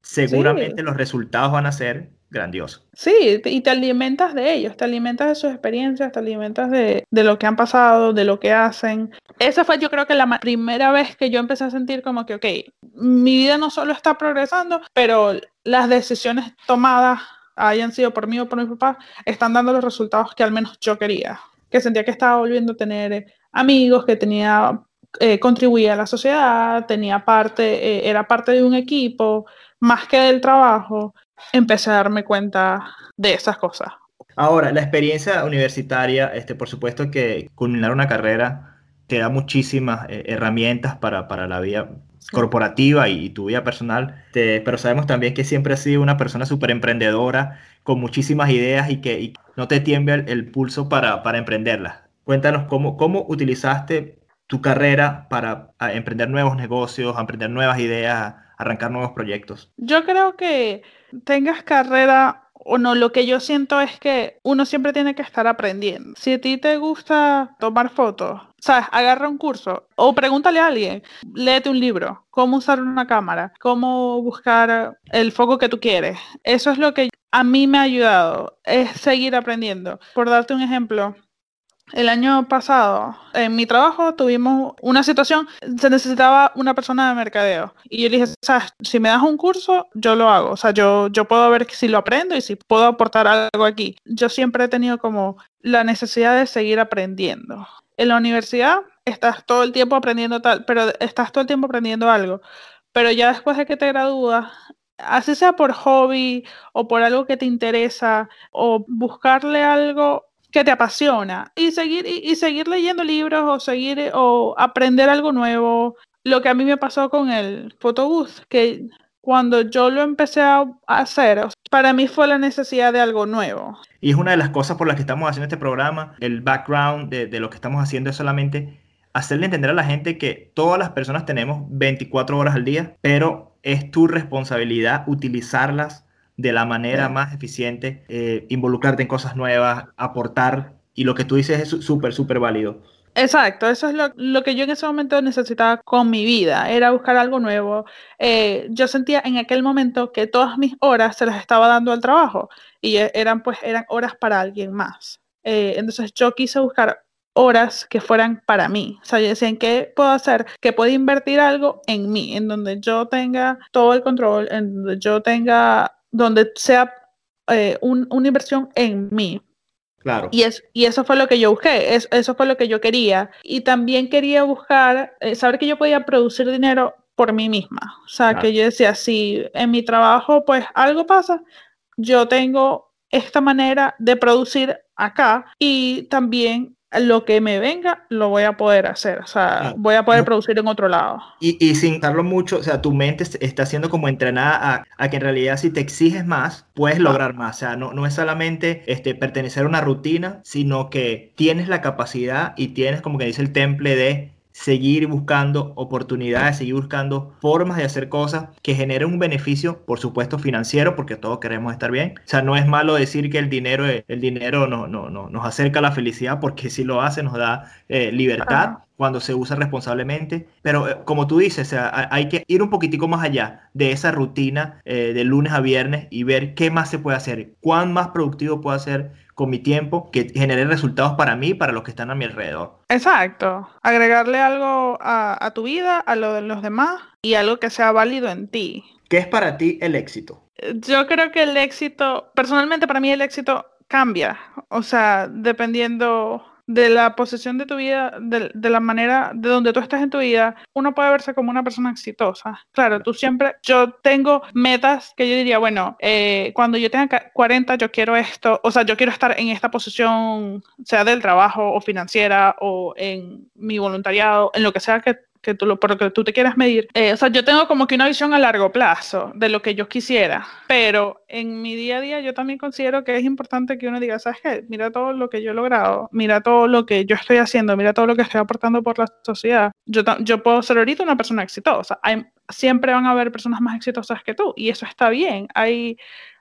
seguramente 0.03 0.79
sí. 0.79 0.83
los 0.83 0.97
resultados 0.97 1.53
van 1.53 1.67
a 1.67 1.71
ser 1.71 2.11
grandiosos. 2.29 2.85
Sí, 2.93 3.41
y 3.45 3.61
te 3.61 3.71
alimentas 3.71 4.35
de 4.35 4.53
ellos, 4.53 4.77
te 4.77 4.85
alimentas 4.85 5.29
de 5.29 5.35
sus 5.37 5.51
experiencias, 5.53 6.11
te 6.11 6.19
alimentas 6.19 6.73
de, 6.73 7.05
de 7.09 7.23
lo 7.23 7.39
que 7.39 7.47
han 7.47 7.55
pasado, 7.55 8.13
de 8.13 8.25
lo 8.25 8.41
que 8.41 8.53
hacen. 8.53 9.13
Esa 9.39 9.65
fue 9.65 9.79
yo 9.79 9.91
creo 9.91 10.09
que 10.09 10.17
la 10.17 10.41
primera 10.41 10.91
vez 10.91 11.15
que 11.15 11.31
yo 11.31 11.39
empecé 11.39 11.63
a 11.63 11.71
sentir 11.71 12.03
como 12.03 12.27
que, 12.27 12.35
ok, 12.35 12.47
mi 12.95 13.37
vida 13.37 13.59
no 13.59 13.71
solo 13.71 13.93
está 13.93 14.19
progresando, 14.19 14.81
pero 14.93 15.35
las 15.63 15.89
decisiones 15.89 16.53
tomadas 16.67 17.21
hayan 17.61 17.93
sido 17.93 18.13
por 18.13 18.27
mí 18.27 18.39
o 18.41 18.49
por 18.49 18.59
mi 18.59 18.67
papá, 18.67 18.99
están 19.25 19.53
dando 19.53 19.73
los 19.73 19.85
resultados 19.85 20.35
que 20.35 20.43
al 20.43 20.53
menos 20.53 20.79
yo 20.81 20.99
quería. 20.99 21.41
Que 21.69 21.81
sentía 21.81 22.05
que 22.05 22.11
estaba 22.11 22.39
volviendo 22.39 22.73
a 22.73 22.77
tener 22.77 23.13
eh, 23.13 23.27
amigos, 23.53 24.05
que 24.05 24.17
tenía, 24.17 24.81
eh, 25.21 25.39
contribuía 25.39 25.93
a 25.93 25.97
la 25.97 26.07
sociedad, 26.07 26.87
tenía 26.87 27.25
parte, 27.25 27.63
eh, 27.63 28.09
era 28.09 28.27
parte 28.27 28.53
de 28.53 28.65
un 28.65 28.75
equipo, 28.75 29.47
más 29.79 30.07
que 30.07 30.19
del 30.19 30.41
trabajo. 30.41 31.15
Empecé 31.53 31.91
a 31.91 31.95
darme 31.95 32.25
cuenta 32.25 32.95
de 33.17 33.35
esas 33.35 33.57
cosas. 33.59 33.89
Ahora, 34.37 34.73
la 34.73 34.81
experiencia 34.81 35.45
universitaria, 35.45 36.29
este, 36.29 36.55
por 36.55 36.69
supuesto 36.69 37.11
que 37.11 37.51
culminar 37.55 37.93
una 37.93 38.09
carrera 38.09 38.79
te 39.07 39.19
da 39.19 39.29
muchísimas 39.29 40.07
herramientas 40.09 40.97
para, 40.97 41.27
para 41.27 41.49
la 41.49 41.59
vida 41.61 41.91
corporativa 42.33 43.09
y 43.09 43.31
tu 43.31 43.47
vida 43.47 43.65
personal, 43.65 44.25
te, 44.33 44.61
pero 44.61 44.79
sabemos 44.79 45.07
también 45.07 45.35
que 45.35 45.45
siempre 45.45 45.75
has 45.75 45.81
sido 45.81 46.03
una 46.03 46.17
persona 46.17 46.47
súper 46.47 46.71
emprendedora, 46.71 47.61
con 47.83 48.01
muchísimas 48.01 48.51
ideas 48.51 48.91
y 48.91 49.01
que 49.01 49.21
y 49.21 49.33
no 49.57 49.69
te 49.69 49.81
tiembla 49.81 50.15
el, 50.15 50.29
el 50.29 50.51
pulso 50.51 50.89
para, 50.89 51.23
para 51.23 51.39
emprenderlas. 51.39 52.01
Cuéntanos 52.25 52.65
cómo, 52.69 52.97
cómo 52.97 53.25
utilizaste 53.29 54.21
tu 54.47 54.61
carrera 54.61 55.29
para 55.29 55.73
emprender 55.93 56.29
nuevos 56.29 56.57
negocios, 56.57 57.17
emprender 57.19 57.51
nuevas 57.51 57.79
ideas, 57.79 58.35
arrancar 58.59 58.91
nuevos 58.91 59.13
proyectos. 59.13 59.73
Yo 59.77 60.05
creo 60.05 60.37
que 60.37 60.83
tengas 61.25 61.63
carrera 61.63 62.51
o 62.53 62.79
no, 62.79 62.95
lo 62.95 63.11
que 63.13 63.27
yo 63.27 63.41
siento 63.41 63.81
es 63.81 63.99
que 63.99 64.39
uno 64.43 64.67
siempre 64.67 64.93
tiene 64.93 65.15
que 65.15 65.23
estar 65.23 65.47
aprendiendo. 65.47 66.13
Si 66.17 66.35
a 66.35 66.41
ti 66.41 66.59
te 66.59 66.77
gusta 66.77 67.57
tomar 67.59 67.89
fotos, 67.89 68.43
sabes, 68.61 68.87
agarra 68.93 69.29
un 69.29 69.39
curso 69.39 69.89
o 69.97 70.15
pregúntale 70.15 70.61
a 70.61 70.67
alguien, 70.67 71.03
léete 71.35 71.71
un 71.71 71.81
libro, 71.81 72.27
cómo 72.31 72.59
usar 72.59 72.81
una 72.81 73.07
cámara, 73.07 73.53
cómo 73.61 74.23
buscar 74.23 74.99
el 75.07 75.33
foco 75.33 75.59
que 75.59 75.69
tú 75.69 75.81
quieres. 75.81 76.19
Eso 76.45 76.71
es 76.71 76.79
lo 76.79 76.95
que 76.95 77.09
a 77.33 77.45
mí 77.45 77.67
me 77.67 77.79
ha 77.79 77.83
ayudado, 77.83 78.59
es 78.65 78.91
seguir 78.93 79.35
aprendiendo. 79.35 80.01
Por 80.15 80.29
darte 80.29 80.55
un 80.55 80.63
ejemplo, 80.63 81.15
el 81.93 82.09
año 82.09 82.47
pasado, 82.49 83.17
en 83.35 83.57
mi 83.57 83.67
trabajo, 83.67 84.15
tuvimos 84.15 84.75
una 84.81 85.03
situación, 85.03 85.49
se 85.79 85.91
necesitaba 85.91 86.53
una 86.55 86.75
persona 86.75 87.09
de 87.09 87.17
mercadeo. 87.17 87.75
Y 87.89 88.03
yo 88.03 88.09
le 88.09 88.19
dije, 88.19 88.35
¿sabes? 88.43 88.73
Si 88.81 89.01
me 89.01 89.09
das 89.09 89.23
un 89.23 89.37
curso, 89.37 89.89
yo 89.95 90.15
lo 90.15 90.29
hago. 90.29 90.51
O 90.51 90.57
sea, 90.57 90.71
yo, 90.71 91.09
yo 91.09 91.27
puedo 91.27 91.51
ver 91.51 91.67
si 91.71 91.89
lo 91.89 91.99
aprendo 91.99 92.37
y 92.37 92.41
si 92.41 92.57
puedo 92.57 92.85
aportar 92.85 93.27
algo 93.27 93.65
aquí. 93.65 93.97
Yo 94.05 94.29
siempre 94.29 94.65
he 94.65 94.69
tenido 94.69 94.99
como 94.99 95.37
la 95.61 95.83
necesidad 95.85 96.39
de 96.39 96.47
seguir 96.47 96.79
aprendiendo. 96.79 97.67
En 98.01 98.09
la 98.09 98.17
universidad 98.17 98.79
estás 99.05 99.45
todo 99.45 99.63
el 99.63 99.73
tiempo 99.73 99.95
aprendiendo 99.95 100.41
tal, 100.41 100.65
pero 100.65 100.89
estás 101.01 101.33
todo 101.33 101.43
el 101.43 101.47
tiempo 101.47 101.67
aprendiendo 101.67 102.09
algo. 102.11 102.41
Pero 102.93 103.11
ya 103.11 103.29
después 103.29 103.59
de 103.59 103.67
que 103.67 103.77
te 103.77 103.89
gradúas, 103.89 104.51
así 104.97 105.35
sea 105.35 105.53
por 105.53 105.73
hobby 105.73 106.47
o 106.73 106.89
por 106.89 107.03
algo 107.03 107.27
que 107.27 107.37
te 107.37 107.45
interesa 107.45 108.31
o 108.53 108.87
buscarle 108.89 109.63
algo 109.63 110.25
que 110.51 110.65
te 110.65 110.71
apasiona 110.71 111.53
y 111.55 111.73
seguir 111.73 112.07
y, 112.07 112.35
seguir 112.37 112.69
leyendo 112.69 113.05
libros 113.05 113.45
o 113.47 113.61
seguir 113.61 114.11
o 114.15 114.55
aprender 114.57 115.11
algo 115.11 115.33
nuevo 115.33 115.97
lo 116.25 116.41
que 116.41 116.49
a 116.49 116.55
mí 116.55 116.65
me 116.65 116.79
pasó 116.79 117.11
con 117.11 117.31
el 117.31 117.77
photobooth 117.81 118.47
que 118.49 118.89
cuando 119.21 119.63
yo 119.63 119.91
lo 119.91 120.03
empecé 120.03 120.41
a 120.41 120.65
hacer, 120.87 121.47
para 121.71 121.93
mí 121.93 122.09
fue 122.09 122.27
la 122.27 122.39
necesidad 122.39 122.93
de 122.93 123.01
algo 123.01 123.27
nuevo. 123.27 123.79
Y 124.01 124.11
es 124.11 124.17
una 124.17 124.33
de 124.33 124.37
las 124.37 124.51
cosas 124.51 124.77
por 124.77 124.87
las 124.87 124.97
que 124.97 125.03
estamos 125.03 125.29
haciendo 125.29 125.45
este 125.45 125.57
programa. 125.57 126.15
El 126.21 126.41
background 126.41 127.11
de, 127.11 127.27
de 127.27 127.41
lo 127.41 127.51
que 127.51 127.57
estamos 127.57 127.83
haciendo 127.83 128.11
es 128.11 128.17
solamente 128.17 128.81
hacerle 129.13 129.47
entender 129.47 129.71
a 129.71 129.75
la 129.75 129.85
gente 129.85 130.19
que 130.19 130.53
todas 130.55 130.79
las 130.79 130.91
personas 130.91 131.27
tenemos 131.27 131.65
24 131.69 132.39
horas 132.39 132.55
al 132.55 132.65
día, 132.65 132.97
pero 133.01 133.57
es 133.63 133.91
tu 133.91 134.07
responsabilidad 134.07 135.05
utilizarlas 135.07 136.07
de 136.37 136.53
la 136.53 136.65
manera 136.65 137.09
más 137.09 137.35
eficiente, 137.35 138.05
eh, 138.09 138.47
involucrarte 138.49 139.03
en 139.03 139.09
cosas 139.09 139.37
nuevas, 139.37 139.87
aportar, 139.97 140.75
y 140.95 141.05
lo 141.05 141.15
que 141.15 141.25
tú 141.25 141.37
dices 141.37 141.61
es 141.61 141.85
súper, 141.85 142.13
súper 142.13 142.41
válido. 142.41 142.83
Exacto, 143.15 143.69
eso 143.69 143.89
es 143.89 143.95
lo, 144.17 144.43
que 144.43 144.55
yo 144.55 144.65
en 144.65 144.71
ese 144.71 144.87
momento 144.87 145.21
necesitaba 145.21 145.79
con 145.79 146.11
mi 146.11 146.25
vida, 146.25 146.71
era 146.71 146.93
buscar 146.93 147.17
algo 147.17 147.41
nuevo. 147.41 147.85
Eh, 148.19 148.69
yo 148.71 148.87
sentía 148.87 149.21
en 149.25 149.37
aquel 149.37 149.63
momento 149.63 150.13
que 150.13 150.27
todas 150.27 150.59
mis 150.59 150.75
horas 150.81 151.17
se 151.17 151.27
las 151.27 151.41
estaba 151.41 151.67
dando 151.67 151.93
al 151.93 152.01
trabajo 152.01 152.49
y 152.81 152.97
e, 152.97 153.11
eran 153.15 153.43
pues 153.43 153.59
eran 153.63 153.85
horas 153.89 154.15
para 154.15 154.41
alguien 154.41 154.73
más. 154.73 155.21
Eh, 155.43 155.75
entonces 155.77 156.13
yo 156.15 156.35
quise 156.35 156.61
buscar 156.61 157.05
horas 157.35 157.87
que 157.89 158.01
fueran 158.01 158.43
para 158.47 158.69
mí. 158.69 158.99
O 159.03 159.05
sea, 159.05 159.21
yo 159.21 159.29
decía, 159.29 159.49
¿en 159.49 159.57
qué 159.59 159.93
puedo 159.95 160.11
hacer? 160.11 160.47
Que 160.61 160.73
pueda 160.73 160.93
invertir 160.93 161.41
algo 161.41 161.83
en 161.87 162.11
mí, 162.13 162.37
en 162.37 162.49
donde 162.49 162.81
yo 162.81 163.07
tenga 163.09 163.59
todo 163.73 163.95
el 163.95 164.03
control, 164.03 164.49
en 164.51 164.75
donde 164.75 164.99
yo 164.99 165.23
tenga, 165.23 165.97
donde 166.13 166.53
sea 166.55 166.93
eh, 167.49 167.79
una 167.81 168.29
inversión 168.29 168.69
en 168.75 169.09
mí. 169.11 169.43
Claro. 170.01 170.29
Y, 170.33 170.43
es, 170.43 170.65
y 170.73 170.87
eso 170.87 171.05
fue 171.05 171.17
lo 171.17 171.29
que 171.29 171.39
yo 171.39 171.51
busqué, 171.51 171.95
eso 171.95 172.35
fue 172.35 172.47
lo 172.47 172.57
que 172.57 172.69
yo 172.69 172.81
quería. 172.81 173.31
Y 173.43 173.61
también 173.61 174.09
quería 174.09 174.43
buscar, 174.43 175.17
eh, 175.21 175.35
saber 175.35 175.59
que 175.59 175.67
yo 175.67 175.77
podía 175.77 176.05
producir 176.05 176.51
dinero 176.51 176.95
por 177.15 177.35
mí 177.35 177.51
misma. 177.51 177.99
O 178.05 178.09
sea, 178.09 178.39
que 178.39 178.55
yo 178.55 178.65
decía, 178.65 178.95
si 178.95 179.45
en 179.53 179.71
mi 179.71 179.83
trabajo 179.83 180.45
pues 180.47 180.65
algo 180.75 181.07
pasa, 181.07 181.43
yo 181.99 182.29
tengo 182.29 182.95
esta 183.11 183.43
manera 183.43 183.95
de 183.99 184.17
producir 184.17 184.79
acá 184.97 185.45
y 185.59 186.05
también 186.05 186.77
lo 186.99 187.25
que 187.25 187.41
me 187.41 187.61
venga 187.61 188.05
lo 188.09 188.31
voy 188.31 188.43
a 188.43 188.57
poder 188.57 188.87
hacer, 188.87 189.19
o 189.21 189.27
sea, 189.27 189.75
voy 189.77 189.95
a 189.95 190.05
poder 190.05 190.25
producir 190.25 190.59
en 190.59 190.67
otro 190.67 190.89
lado. 190.89 191.23
Y, 191.39 191.57
y, 191.65 191.77
sin 191.77 192.01
darlo 192.01 192.25
mucho, 192.25 192.59
o 192.59 192.63
sea, 192.63 192.83
tu 192.83 192.93
mente 192.93 193.25
está 193.41 193.65
siendo 193.65 193.91
como 193.91 194.09
entrenada 194.09 194.75
a, 194.75 194.85
a 194.99 195.11
que 195.11 195.17
en 195.17 195.23
realidad 195.23 195.57
si 195.57 195.71
te 195.71 195.81
exiges 195.81 196.27
más, 196.27 196.67
puedes 196.75 196.99
lograr 196.99 197.35
más, 197.35 197.57
o 197.57 197.59
sea, 197.61 197.77
no, 197.77 197.93
no 197.93 198.07
es 198.07 198.15
solamente 198.15 198.83
este, 198.87 199.15
pertenecer 199.15 199.65
a 199.65 199.69
una 199.69 199.81
rutina, 199.81 200.41
sino 200.43 200.91
que 200.91 201.33
tienes 201.37 201.69
la 201.69 201.81
capacidad 201.81 202.55
y 202.57 202.69
tienes, 202.69 203.03
como 203.03 203.19
que 203.19 203.27
dice 203.27 203.43
el 203.43 203.53
temple, 203.53 203.95
de 203.95 204.33
seguir 204.61 205.07
buscando 205.07 205.73
oportunidades, 205.77 206.59
seguir 206.59 206.75
buscando 206.75 207.35
formas 207.41 207.79
de 207.79 207.85
hacer 207.85 208.11
cosas 208.11 208.49
que 208.63 208.75
generen 208.75 209.09
un 209.09 209.19
beneficio, 209.19 209.87
por 209.87 209.99
supuesto, 209.99 210.39
financiero, 210.39 210.97
porque 210.97 211.17
todos 211.17 211.39
queremos 211.39 211.73
estar 211.73 211.91
bien. 211.91 212.15
O 212.19 212.29
sea, 212.29 212.43
no 212.43 212.57
es 212.57 212.67
malo 212.67 212.95
decir 212.95 213.31
que 213.31 213.39
el 213.39 213.49
dinero, 213.49 213.87
el 213.87 214.21
dinero 214.21 214.67
no, 214.67 214.87
no, 214.87 215.09
no, 215.09 215.31
nos 215.31 215.47
acerca 215.47 215.79
a 215.79 215.83
la 215.83 215.93
felicidad, 215.93 216.41
porque 216.41 216.69
si 216.69 216.85
lo 216.85 217.01
hace 217.01 217.23
nos 217.23 217.35
da 217.35 217.73
eh, 217.89 218.13
libertad. 218.13 218.81
cuando 218.97 219.19
se 219.21 219.33
usa 219.35 219.57
responsablemente, 219.57 220.47
pero 220.61 220.87
eh, 220.87 220.97
como 221.07 221.27
tú 221.27 221.39
dices, 221.39 221.69
o 221.69 221.71
sea, 221.71 222.09
hay 222.11 222.29
que 222.29 222.45
ir 222.47 222.63
un 222.63 222.69
poquitico 222.69 223.09
más 223.09 223.25
allá 223.25 223.71
de 223.73 223.93
esa 223.93 224.11
rutina 224.11 224.83
eh, 224.85 225.15
de 225.15 225.25
lunes 225.25 225.55
a 225.55 225.61
viernes 225.61 226.07
y 226.11 226.25
ver 226.25 226.55
qué 226.55 226.71
más 226.71 226.91
se 226.91 226.99
puede 226.99 227.17
hacer, 227.17 227.55
cuán 227.63 227.95
más 227.95 228.09
productivo 228.09 228.61
puedo 228.61 228.77
hacer 228.77 229.13
con 229.41 229.49
mi 229.49 229.59
tiempo 229.59 230.11
que 230.11 230.29
genere 230.35 230.67
resultados 230.67 231.15
para 231.15 231.35
mí 231.35 231.49
y 231.49 231.55
para 231.55 231.73
los 231.73 231.83
que 231.83 231.93
están 231.93 232.11
a 232.11 232.15
mi 232.15 232.27
alrededor. 232.27 232.75
Exacto. 232.91 233.71
Agregarle 233.81 234.39
algo 234.39 234.99
a, 235.01 235.51
tu 235.55 235.63
vida, 235.63 235.99
a 235.99 236.15
lo 236.15 236.35
de 236.35 236.43
los 236.43 236.61
demás 236.61 237.01
y 237.23 237.33
algo 237.33 237.57
que 237.57 237.71
sea 237.71 237.91
válido 237.91 238.29
en 238.29 238.49
ti. 238.49 238.85
¿Qué 239.09 239.17
es 239.17 239.27
para 239.27 239.57
ti 239.57 239.79
el 239.81 239.95
éxito? 239.95 240.43
Yo 240.75 241.07
creo 241.07 241.33
que 241.33 241.45
el 241.45 241.57
éxito, 241.57 242.31
personalmente 242.35 242.87
para 242.87 243.01
mí 243.01 243.11
el 243.11 243.23
éxito 243.23 243.65
cambia. 243.89 244.39
O 244.69 244.83
sea, 244.83 245.27
dependiendo 245.27 246.45
de 246.71 246.89
la 246.89 247.17
posición 247.17 247.59
de 247.59 247.67
tu 247.67 247.75
vida, 247.75 248.17
de, 248.21 248.71
la 248.71 248.79
manera 248.79 249.33
de 249.35 249.49
donde 249.49 249.73
tú 249.73 249.81
estás 249.81 250.03
en 250.03 250.11
tu 250.11 250.19
vida, 250.19 250.55
uno 250.73 250.95
puede 250.95 251.11
verse 251.11 251.35
como 251.35 251.51
una 251.51 251.65
persona 251.65 251.91
exitosa. 251.91 252.65
Claro, 252.71 253.01
tú 253.01 253.13
siempre, 253.13 253.57
yo 253.65 253.91
tengo 253.95 254.43
metas 254.55 255.13
que 255.17 255.29
yo 255.29 255.35
diría, 255.35 255.59
bueno, 255.59 255.97
eh, 255.99 256.53
cuando 256.55 256.79
yo 256.79 256.89
tenga 256.89 257.33
40, 257.33 257.75
yo 257.75 257.91
quiero 257.91 258.15
esto, 258.15 258.61
o 258.63 258.71
sea, 258.71 258.85
yo 258.85 258.97
quiero 258.97 259.11
estar 259.11 259.35
en 259.37 259.49
esta 259.49 259.73
posición, 259.73 260.63
sea 260.85 261.03
del 261.03 261.21
trabajo 261.21 261.73
o 261.73 261.81
financiera 261.81 262.55
o 262.61 262.95
en 262.97 263.51
mi 263.57 263.81
voluntariado, 263.81 264.53
en 264.55 264.63
lo 264.63 264.73
que 264.73 264.79
sea 264.79 265.01
que 265.01 265.19
que 265.43 265.55
tú 265.55 265.67
lo, 265.67 265.81
por 265.81 265.91
lo 265.91 265.99
que 265.99 266.11
tú 266.11 266.25
te 266.25 266.33
quieras 266.33 266.57
medir. 266.57 266.89
Eh, 266.95 267.13
o 267.13 267.17
sea, 267.17 267.29
yo 267.29 267.45
tengo 267.45 267.67
como 267.67 267.87
que 267.87 267.95
una 267.95 268.09
visión 268.09 268.35
a 268.35 268.39
largo 268.39 268.73
plazo 268.73 269.33
de 269.35 269.49
lo 269.49 269.63
que 269.63 269.75
yo 269.75 269.89
quisiera, 269.89 270.47
pero 270.69 271.25
en 271.29 271.63
mi 271.63 271.75
día 271.77 271.99
a 271.99 272.01
día 272.01 272.21
yo 272.21 272.35
también 272.35 272.59
considero 272.59 273.05
que 273.05 273.17
es 273.17 273.25
importante 273.25 273.79
que 273.79 273.89
uno 273.89 274.01
diga, 274.01 274.19
¿sabes 274.19 274.41
qué? 274.43 274.65
Mira 274.69 274.91
todo 274.91 275.13
lo 275.13 275.31
que 275.31 275.43
yo 275.43 275.53
he 275.53 275.55
logrado, 275.55 276.09
mira 276.13 276.41
todo 276.41 276.67
lo 276.67 276.87
que 276.87 277.05
yo 277.07 277.17
estoy 277.17 277.39
haciendo, 277.39 277.77
mira 277.77 277.93
todo 277.95 278.07
lo 278.07 278.17
que 278.17 278.23
estoy 278.23 278.41
aportando 278.41 278.83
por 278.83 278.99
la 278.99 279.07
sociedad. 279.25 279.73
Yo, 279.87 280.03
yo 280.21 280.43
puedo 280.43 280.63
ser 280.63 280.79
ahorita 280.79 281.03
una 281.03 281.17
persona 281.17 281.43
exitosa. 281.43 281.99
Hay, 282.03 282.27
siempre 282.49 282.93
van 282.93 283.07
a 283.07 283.13
haber 283.13 283.33
personas 283.33 283.61
más 283.61 283.77
exitosas 283.77 284.23
que 284.23 284.35
tú 284.35 284.53
y 284.57 284.69
eso 284.71 284.87
está 284.87 285.09
bien. 285.09 285.49
Hay 285.55 285.97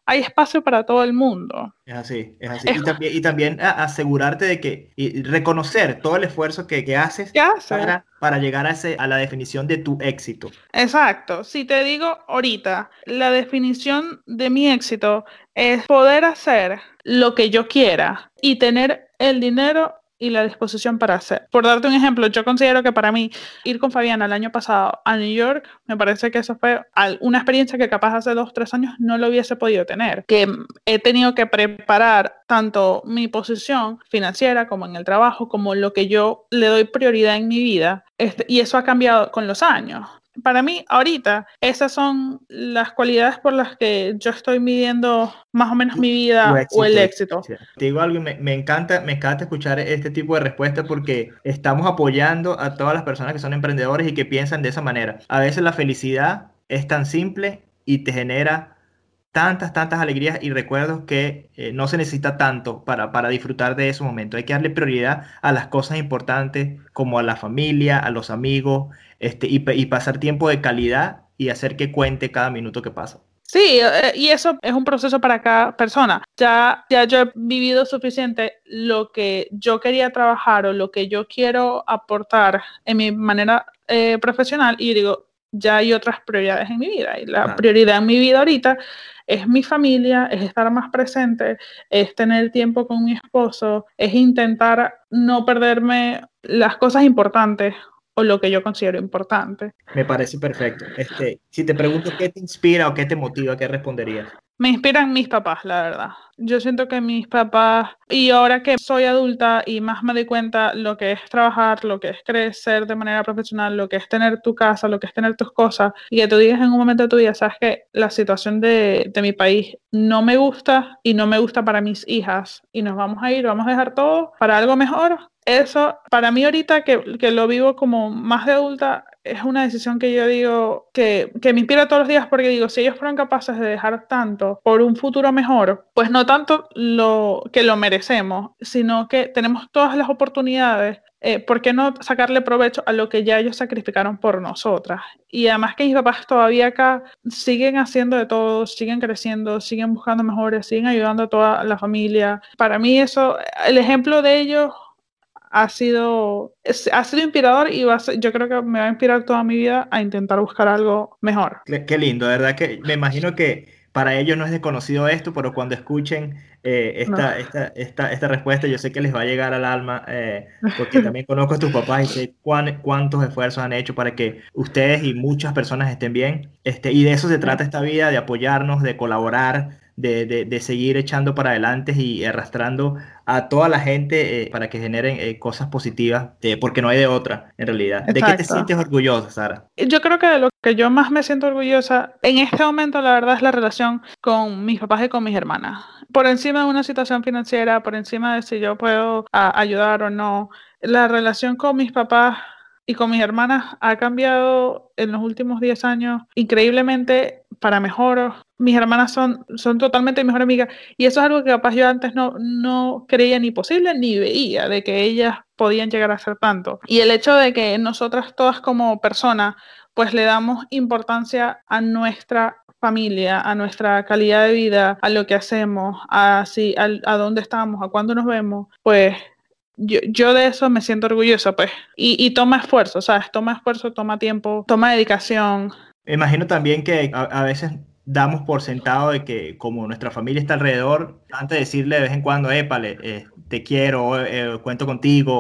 hay 0.06 0.22
espacio 0.22 0.64
para 0.64 0.86
todo 0.86 1.04
el 1.04 1.14
mundo. 1.14 1.76
Es 1.86 1.96
así, 1.96 2.36
es 2.40 2.50
así. 2.50 2.68
y, 3.02 3.22
también, 3.22 3.60
asegurarte 3.62 4.46
de 4.46 4.60
que, 4.60 4.92
y 4.96 5.24
reconocer 5.24 6.02
todo 6.02 6.16
el 6.16 6.24
esfuerzo 6.24 6.68
que, 6.68 6.84
que 6.84 6.98
haces 6.98 7.32
para, 7.68 8.06
para, 8.20 8.38
llegar 8.38 8.66
a, 8.66 8.72
ese, 8.72 8.96
a 9.00 9.08
la 9.08 9.18
definición 9.18 9.68
de 9.68 9.78
tu 9.78 9.98
éxito. 10.02 10.52
Exacto. 10.74 11.44
Si 11.44 11.66
te 11.66 11.84
digo 11.84 12.20
ahorita, 12.28 12.90
la 13.06 13.32
definición 13.32 14.22
de 14.26 14.50
mi 14.50 14.70
éxito 14.70 15.26
es 15.56 15.86
poder 15.86 16.26
hacer 16.26 16.80
lo 17.04 17.36
que 17.36 17.50
yo 17.50 17.68
quiera 17.68 18.32
y 18.42 18.58
tener 18.58 19.10
el 19.20 19.40
dinero 19.40 19.99
y 20.20 20.30
la 20.30 20.44
disposición 20.44 21.00
para 21.00 21.16
hacer. 21.16 21.48
Por 21.50 21.66
darte 21.66 21.88
un 21.88 21.94
ejemplo, 21.94 22.28
yo 22.28 22.44
considero 22.44 22.84
que 22.84 22.92
para 22.92 23.12
mí 23.12 23.32
ir 23.64 23.80
con 23.80 23.92
Fabiana 23.92 24.26
el 24.26 24.34
año 24.34 24.52
pasado 24.52 25.00
a 25.06 25.18
New 25.18 25.34
York, 25.34 25.68
me 25.88 25.98
parece 25.98 26.30
que 26.30 26.40
eso 26.40 26.58
fue 26.58 26.82
una 27.22 27.40
experiencia 27.40 27.78
que 27.80 27.90
capaz 27.90 28.16
hace 28.16 28.34
dos, 28.34 28.54
tres 28.54 28.74
años 28.74 28.94
no 29.00 29.18
lo 29.18 29.30
hubiese 29.30 29.56
podido 29.56 29.86
tener, 29.86 30.26
que 30.26 30.48
he 30.86 31.00
tenido 31.00 31.34
que 31.34 31.48
preparar 31.48 32.42
tanto 32.48 33.02
mi 33.06 33.28
posición 33.28 34.00
financiera 34.10 34.68
como 34.68 34.86
en 34.86 34.96
el 34.96 35.06
trabajo, 35.06 35.48
como 35.48 35.74
lo 35.74 35.94
que 35.94 36.08
yo 36.08 36.48
le 36.52 36.68
doy 36.68 36.84
prioridad 36.84 37.38
en 37.38 37.48
mi 37.48 37.60
vida, 37.60 38.04
este, 38.18 38.46
y 38.48 38.60
eso 38.60 38.78
ha 38.78 38.84
cambiado 38.84 39.32
con 39.32 39.48
los 39.48 39.64
años 39.64 40.19
para 40.44 40.62
mí, 40.62 40.86
ahorita, 40.88 41.48
esas 41.62 41.92
son 41.92 42.42
las 42.48 42.92
cualidades 42.92 43.40
por 43.40 43.54
las 43.54 43.78
que 43.78 44.16
yo 44.18 44.32
estoy 44.32 44.60
midiendo 44.60 45.34
más 45.52 45.72
o 45.72 45.76
menos 45.76 45.98
mi 45.98 46.12
vida 46.12 46.68
o 46.72 46.86
el 46.86 46.98
éxito. 46.98 47.42
Te 47.78 47.86
digo 47.86 48.02
algo, 48.02 48.20
me, 48.22 48.36
me, 48.36 48.54
encanta, 48.54 49.02
me 49.02 49.14
encanta 49.14 49.46
escuchar 49.46 49.80
este 49.80 50.12
tipo 50.12 50.36
de 50.36 50.42
respuestas 50.42 50.86
porque 50.88 51.32
estamos 51.44 51.88
apoyando 51.88 52.60
a 52.60 52.76
todas 52.76 52.94
las 52.94 53.04
personas 53.04 53.34
que 53.34 53.40
son 53.40 53.54
emprendedores 53.54 54.08
y 54.08 54.14
que 54.14 54.26
piensan 54.26 54.62
de 54.62 54.70
esa 54.70 54.82
manera. 54.82 55.20
A 55.28 55.40
veces 55.40 55.64
la 55.64 55.74
felicidad 55.74 56.52
es 56.68 56.88
tan 56.88 57.06
simple 57.06 57.62
y 57.86 58.00
te 58.00 58.14
genera 58.14 58.76
tantas, 59.32 59.74
tantas 59.74 60.00
alegrías 60.00 60.40
y 60.42 60.52
recuerdos 60.52 61.02
que 61.06 61.50
eh, 61.56 61.72
no 61.74 61.88
se 61.88 61.98
necesita 61.98 62.38
tanto 62.38 62.84
para, 62.84 63.12
para 63.12 63.30
disfrutar 63.30 63.76
de 63.76 63.90
esos 63.90 64.06
momentos. 64.06 64.38
Hay 64.38 64.44
que 64.44 64.54
darle 64.54 64.70
prioridad 64.70 65.26
a 65.42 65.52
las 65.52 65.68
cosas 65.68 65.98
importantes 65.98 66.80
como 66.94 67.20
a 67.20 67.24
la 67.24 67.36
familia, 67.36 68.00
a 68.00 68.10
los 68.10 68.30
amigos, 68.30 68.94
este, 69.20 69.48
y, 69.48 69.60
pasar 69.86 70.18
tiempo 70.20 70.50
de 70.50 70.62
calidad 70.62 71.24
y 71.38 71.50
hacer 71.50 71.76
que 71.76 71.92
cuente 71.92 72.32
cada 72.32 72.50
minuto 72.50 72.82
que 72.82 72.92
pasa. 72.92 73.20
Sí, 73.44 73.80
eh, 73.82 74.12
y 74.16 74.30
eso 74.30 74.58
es 74.62 74.74
un 74.74 74.86
proceso 74.86 75.20
para 75.20 75.42
cada 75.42 75.76
persona. 75.76 76.24
Ya, 76.38 76.86
ya 76.90 77.04
yo 77.06 77.22
he 77.22 77.32
vivido 77.36 77.86
suficiente 77.86 78.54
lo 78.66 79.12
que 79.12 79.48
yo 79.52 79.80
quería 79.80 80.12
trabajar 80.12 80.66
o 80.66 80.74
lo 80.74 80.92
que 80.92 81.08
yo 81.08 81.28
quiero 81.28 81.84
aportar 81.88 82.62
en 82.86 82.98
mi 82.98 83.12
manera 83.12 83.66
eh, 83.88 84.20
profesional 84.20 84.76
y 84.78 84.94
digo, 84.94 85.29
ya 85.52 85.78
hay 85.78 85.94
otras 85.94 86.18
prioridades 86.26 86.70
en 86.70 86.80
mi 86.80 86.90
vida. 86.90 87.20
Y 87.20 87.26
la 87.26 87.56
prioridad 87.56 87.98
en 87.98 88.06
mi 88.06 88.20
vida 88.20 88.40
ahorita 88.40 88.78
es 89.26 89.48
mi 89.48 89.64
familia, 89.64 90.28
es 90.32 90.42
estar 90.42 90.70
más 90.72 90.90
presente, 90.90 91.58
es 91.90 92.16
tener 92.16 92.52
tiempo 92.52 92.88
con 92.88 93.06
mi 93.06 93.14
esposo, 93.14 93.86
es 93.98 94.14
intentar 94.14 95.02
no 95.10 95.46
perderme 95.46 96.22
las 96.42 96.78
cosas 96.78 97.04
importantes 97.04 97.76
o 98.16 98.24
lo 98.24 98.42
que 98.42 98.50
yo 98.50 98.64
considero 98.64 98.98
importante. 98.98 99.74
Me 99.94 100.04
parece 100.04 100.40
perfecto. 100.40 100.86
Este, 100.98 101.42
si 101.50 101.64
te 101.64 101.76
pregunto 101.76 102.12
qué 102.18 102.30
te 102.30 102.40
inspira 102.40 102.88
o 102.88 102.94
qué 102.94 103.06
te 103.06 103.16
motiva, 103.16 103.56
¿qué 103.56 103.68
responderías? 103.68 104.28
Me 104.60 104.68
inspiran 104.68 105.14
mis 105.14 105.30
papás, 105.30 105.64
la 105.64 105.84
verdad. 105.84 106.10
Yo 106.36 106.60
siento 106.60 106.90
que 106.90 107.00
mis 107.00 107.30
papás, 107.30 107.92
y 108.10 108.30
ahora 108.30 108.62
que 108.62 108.78
soy 108.78 109.06
adulta 109.06 109.64
y 109.66 109.80
más 109.80 110.04
me 110.04 110.12
doy 110.12 110.26
cuenta 110.26 110.74
lo 110.74 110.98
que 110.98 111.14
es 111.14 111.22
trabajar, 111.30 111.86
lo 111.86 112.02
que 112.02 112.10
es 112.10 112.18
crecer 112.26 112.86
de 112.86 112.96
manera 112.98 113.24
profesional, 113.24 113.78
lo 113.78 113.88
que 113.88 113.96
es 113.96 114.10
tener 114.10 114.42
tu 114.42 114.54
casa, 114.56 114.90
lo 114.90 115.00
que 115.00 115.08
es 115.08 115.14
tener 115.14 115.38
tus 115.38 115.54
cosas, 115.54 115.94
y 116.10 116.18
que 116.18 116.28
tú 116.28 116.36
digas 116.36 116.60
en 116.60 116.74
un 116.74 116.78
momento 116.78 117.04
de 117.04 117.10
tu 117.10 117.16
vida, 117.16 117.34
sabes 117.34 117.56
que 117.62 117.84
la 117.94 118.10
situación 118.10 118.60
de, 118.60 119.10
de 119.14 119.22
mi 119.22 119.32
país 119.32 119.78
no 119.92 120.22
me 120.24 120.36
gusta 120.36 121.00
y 121.04 121.14
no 121.14 121.26
me 121.26 121.40
gusta 121.40 121.64
para 121.64 121.80
mis 121.80 122.06
hijas, 122.06 122.62
y 122.74 122.82
nos 122.82 122.98
vamos 122.98 123.20
a 123.24 123.32
ir, 123.32 123.46
vamos 123.46 123.66
a 123.66 123.70
dejar 123.70 123.96
todo 123.96 124.34
para 124.40 124.58
algo 124.58 124.76
mejor, 124.76 125.20
eso, 125.58 126.00
para 126.10 126.32
mí 126.32 126.44
ahorita 126.46 126.84
que, 126.84 127.18
que 127.18 127.32
lo 127.32 127.48
vivo 127.48 127.76
como 127.76 128.10
más 128.10 128.46
de 128.46 128.54
adulta, 128.54 129.06
es 129.24 129.44
una 129.44 129.64
decisión 129.64 130.00
que 130.00 130.14
yo 130.14 130.28
digo 130.28 130.90
que, 130.94 131.32
que, 131.42 131.54
me 131.54 131.60
inspira 131.60 131.88
todos 131.88 132.02
los 132.02 132.08
días 132.08 132.28
porque 132.28 132.50
digo, 132.50 132.70
si 132.70 132.82
ellos 132.82 132.98
fueron 132.98 133.16
capaces 133.16 133.60
de 133.60 133.68
dejar 133.68 134.08
tanto 134.08 134.60
por 134.64 134.82
un 134.82 134.96
futuro 134.96 135.32
mejor, 135.32 135.88
pues 135.94 136.10
no 136.10 136.26
tanto 136.26 136.68
lo 136.74 137.44
que 137.52 137.64
lo 137.64 137.76
merecemos, 137.76 138.52
sino 138.62 139.08
que 139.08 139.28
tenemos 139.28 139.68
todas 139.72 139.96
las 139.98 140.10
oportunidades. 140.10 141.02
Eh, 141.22 141.40
¿Por 141.40 141.62
qué 141.62 141.74
no 141.74 141.94
sacarle 142.00 142.42
provecho 142.42 142.82
a 142.86 142.94
lo 142.94 143.10
que 143.10 143.26
ya 143.26 143.40
ellos 143.40 143.58
sacrificaron 143.58 144.20
por 144.20 144.42
nosotras? 144.42 145.02
Y 145.30 145.48
además 145.48 145.76
que 145.76 145.84
mis 145.84 145.94
papás 145.94 146.26
todavía 146.26 146.68
acá 146.68 147.04
siguen 147.30 147.78
haciendo 147.78 148.16
de 148.16 148.26
todo, 148.26 148.66
siguen 148.66 149.02
creciendo, 149.02 149.60
siguen 149.60 149.94
buscando 149.94 150.24
mejores, 150.24 150.66
siguen 150.66 150.88
ayudando 150.88 151.24
a 151.24 151.28
toda 151.28 151.64
la 151.66 151.78
familia. 151.78 152.42
Para 152.58 152.80
mí 152.80 153.00
eso, 153.00 153.38
el 153.68 153.78
ejemplo 153.78 154.22
de 154.22 154.40
ellos 154.40 154.72
ha 155.50 155.70
sido, 155.70 156.56
ha 156.92 157.04
sido 157.04 157.24
inspirador 157.24 157.72
y 157.72 157.84
va 157.84 157.98
yo 158.20 158.32
creo 158.32 158.48
que 158.48 158.62
me 158.62 158.80
va 158.80 158.86
a 158.86 158.90
inspirar 158.90 159.24
toda 159.24 159.44
mi 159.44 159.56
vida 159.56 159.88
a 159.92 160.02
intentar 160.02 160.40
buscar 160.40 160.68
algo 160.68 161.18
mejor. 161.22 161.62
Qué, 161.66 161.98
lindo, 161.98 162.28
de 162.28 162.38
verdad 162.38 162.56
que 162.56 162.80
me 162.84 162.94
imagino 162.94 163.36
que 163.36 163.68
para 163.92 164.16
ellos 164.16 164.38
no 164.38 164.46
es 164.46 164.52
desconocido 164.52 165.08
esto, 165.08 165.34
pero 165.34 165.54
cuando 165.54 165.76
escuchen 165.76 166.36
eh, 166.64 166.96
esta, 166.98 167.40
esta, 167.40 167.68
esta, 167.68 168.12
esta, 168.12 168.28
respuesta, 168.28 168.68
yo 168.68 168.78
sé 168.78 168.92
que 168.92 169.00
les 169.00 169.16
va 169.16 169.22
a 169.22 169.26
llegar 169.26 169.54
al 169.54 169.64
alma, 169.64 170.04
eh, 170.08 170.48
porque 170.78 171.02
también 171.04 171.26
conozco 171.26 171.54
a 171.54 171.60
tus 171.60 171.72
papás 171.72 172.04
y 172.04 172.08
sé 172.08 172.34
cuántos 172.42 173.24
esfuerzos 173.24 173.64
han 173.64 173.74
hecho 173.74 173.96
para 173.96 174.16
que 174.16 174.42
ustedes 174.54 175.04
y 175.04 175.14
muchas 175.14 175.54
personas 175.54 175.90
estén 175.90 176.14
bien. 176.14 176.50
Este, 176.64 176.92
y 176.92 177.04
de 177.04 177.14
eso 177.14 177.30
se 177.30 177.38
trata 177.38 177.64
esta 177.64 177.82
vida, 177.82 178.12
de 178.12 178.18
apoyarnos, 178.18 178.84
de 178.84 178.98
colaborar, 178.98 179.80
de, 179.96 180.46
de, 180.46 180.62
seguir 180.62 180.96
echando 180.96 181.36
para 181.36 181.50
adelante 181.50 181.92
y 181.94 182.24
arrastrando 182.24 182.96
a 183.26 183.50
toda 183.50 183.68
la 183.68 183.82
gente 183.82 184.44
eh, 184.44 184.50
para 184.50 184.70
que 184.70 184.80
generen 184.80 185.18
eh, 185.20 185.38
cosas 185.40 185.68
positivas, 185.68 186.30
porque 186.62 186.82
no 186.82 186.88
hay 186.88 186.98
de 186.98 187.08
otra, 187.08 187.54
en 187.58 187.68
realidad. 187.68 188.06
¿De 188.06 188.22
qué 188.22 188.34
te 188.36 188.46
sientes 188.46 188.78
orgullosa, 188.78 189.30
Sara? 189.30 189.66
Yo 189.76 190.00
creo 190.00 190.18
que 190.18 190.28
de 190.28 190.40
lo 190.40 190.50
que 190.64 190.76
yo 190.76 190.90
más 190.90 191.12
me 191.12 191.22
siento 191.22 191.48
orgullosa 191.48 192.14
en 192.22 192.38
este 192.38 192.64
momento, 192.64 193.02
la 193.02 193.14
verdad, 193.14 193.36
es 193.36 193.42
la 193.42 193.52
relación 193.52 194.02
con 194.22 194.64
mis 194.66 194.80
papás 194.80 195.04
y 195.04 195.10
con 195.10 195.24
mis 195.24 195.36
hermanas. 195.36 195.84
Por 196.12 196.26
encima 196.26 196.49
de 196.58 196.66
una 196.66 196.84
situación 196.84 197.24
financiera, 197.24 197.84
por 197.84 197.96
encima 197.96 198.36
de 198.36 198.42
si 198.42 198.60
yo 198.60 198.78
puedo 198.78 199.26
ayudar 199.32 200.04
o 200.04 200.10
no, 200.10 200.50
la 200.82 201.08
relación 201.08 201.56
con 201.56 201.76
mis 201.76 201.92
papás 201.92 202.40
y 202.86 202.96
con 202.96 203.12
mis 203.12 203.22
hermanas 203.22 203.78
ha 203.82 203.98
cambiado 203.98 204.92
en 204.98 205.12
los 205.12 205.22
últimos 205.22 205.62
10 205.62 205.86
años 205.86 206.24
increíblemente 206.34 207.44
para 207.60 207.80
mejor. 207.80 208.34
Mis 208.58 208.76
hermanas 208.76 209.14
son, 209.14 209.46
son 209.58 209.78
totalmente 209.78 210.24
mejor 210.24 210.42
amiga 210.42 210.68
y 210.98 211.06
eso 211.06 211.20
es 211.20 211.28
algo 211.28 211.44
que 211.44 211.52
capaz 211.52 211.76
yo 211.76 211.88
antes 211.88 212.16
no, 212.16 212.34
no 212.40 213.06
creía 213.08 213.38
ni 213.38 213.52
posible 213.52 213.94
ni 213.94 214.18
veía 214.18 214.68
de 214.68 214.84
que 214.84 215.04
ellas 215.04 215.38
podían 215.56 215.92
llegar 215.92 216.10
a 216.10 216.18
ser 216.18 216.38
tanto. 216.38 216.80
Y 216.88 217.02
el 217.02 217.12
hecho 217.12 217.36
de 217.36 217.54
que 217.54 217.78
nosotras 217.78 218.36
todas 218.36 218.60
como 218.60 219.00
personas 219.00 219.56
pues 219.94 220.14
le 220.14 220.24
damos 220.24 220.66
importancia 220.72 221.62
a 221.68 221.82
nuestra 221.82 222.64
familia, 222.80 223.42
a 223.42 223.56
nuestra 223.56 224.06
calidad 224.06 224.48
de 224.48 224.54
vida, 224.54 224.98
a 225.02 225.10
lo 225.10 225.28
que 225.28 225.36
hacemos, 225.36 226.02
a, 226.10 226.46
si, 226.46 226.76
a, 226.78 227.18
dónde 227.18 227.42
estamos, 227.42 227.82
a 227.84 227.90
cuándo 227.90 228.16
nos 228.16 228.26
vemos, 228.26 228.68
pues 228.84 229.16
yo, 229.78 230.34
de 230.34 230.48
eso 230.48 230.70
me 230.70 230.82
siento 230.82 231.08
orgullosa, 231.08 231.56
pues. 231.56 231.72
Y, 231.96 232.34
toma 232.34 232.58
esfuerzo, 232.58 233.02
¿sabes? 233.02 233.32
Toma 233.32 233.54
esfuerzo, 233.54 233.94
toma 233.94 234.20
tiempo, 234.20 234.66
toma 234.68 234.92
dedicación. 234.92 235.72
Imagino 236.06 236.48
también 236.48 236.84
que 236.84 237.12
a, 237.14 237.44
veces 237.44 237.72
damos 238.04 238.42
por 238.42 238.62
sentado 238.62 239.12
de 239.12 239.24
que 239.24 239.58
como 239.58 239.88
nuestra 239.88 240.12
familia 240.12 240.42
está 240.42 240.56
alrededor, 240.56 241.22
antes 241.32 241.56
de 241.56 241.60
decirle 241.60 241.96
de 241.96 242.02
vez 242.02 242.12
en 242.12 242.22
cuando, 242.22 242.52
épale, 242.52 242.98
eh, 243.04 243.28
te 243.48 243.64
quiero, 243.64 244.22
eh, 244.22 244.60
cuento 244.62 244.86
contigo 244.86 245.34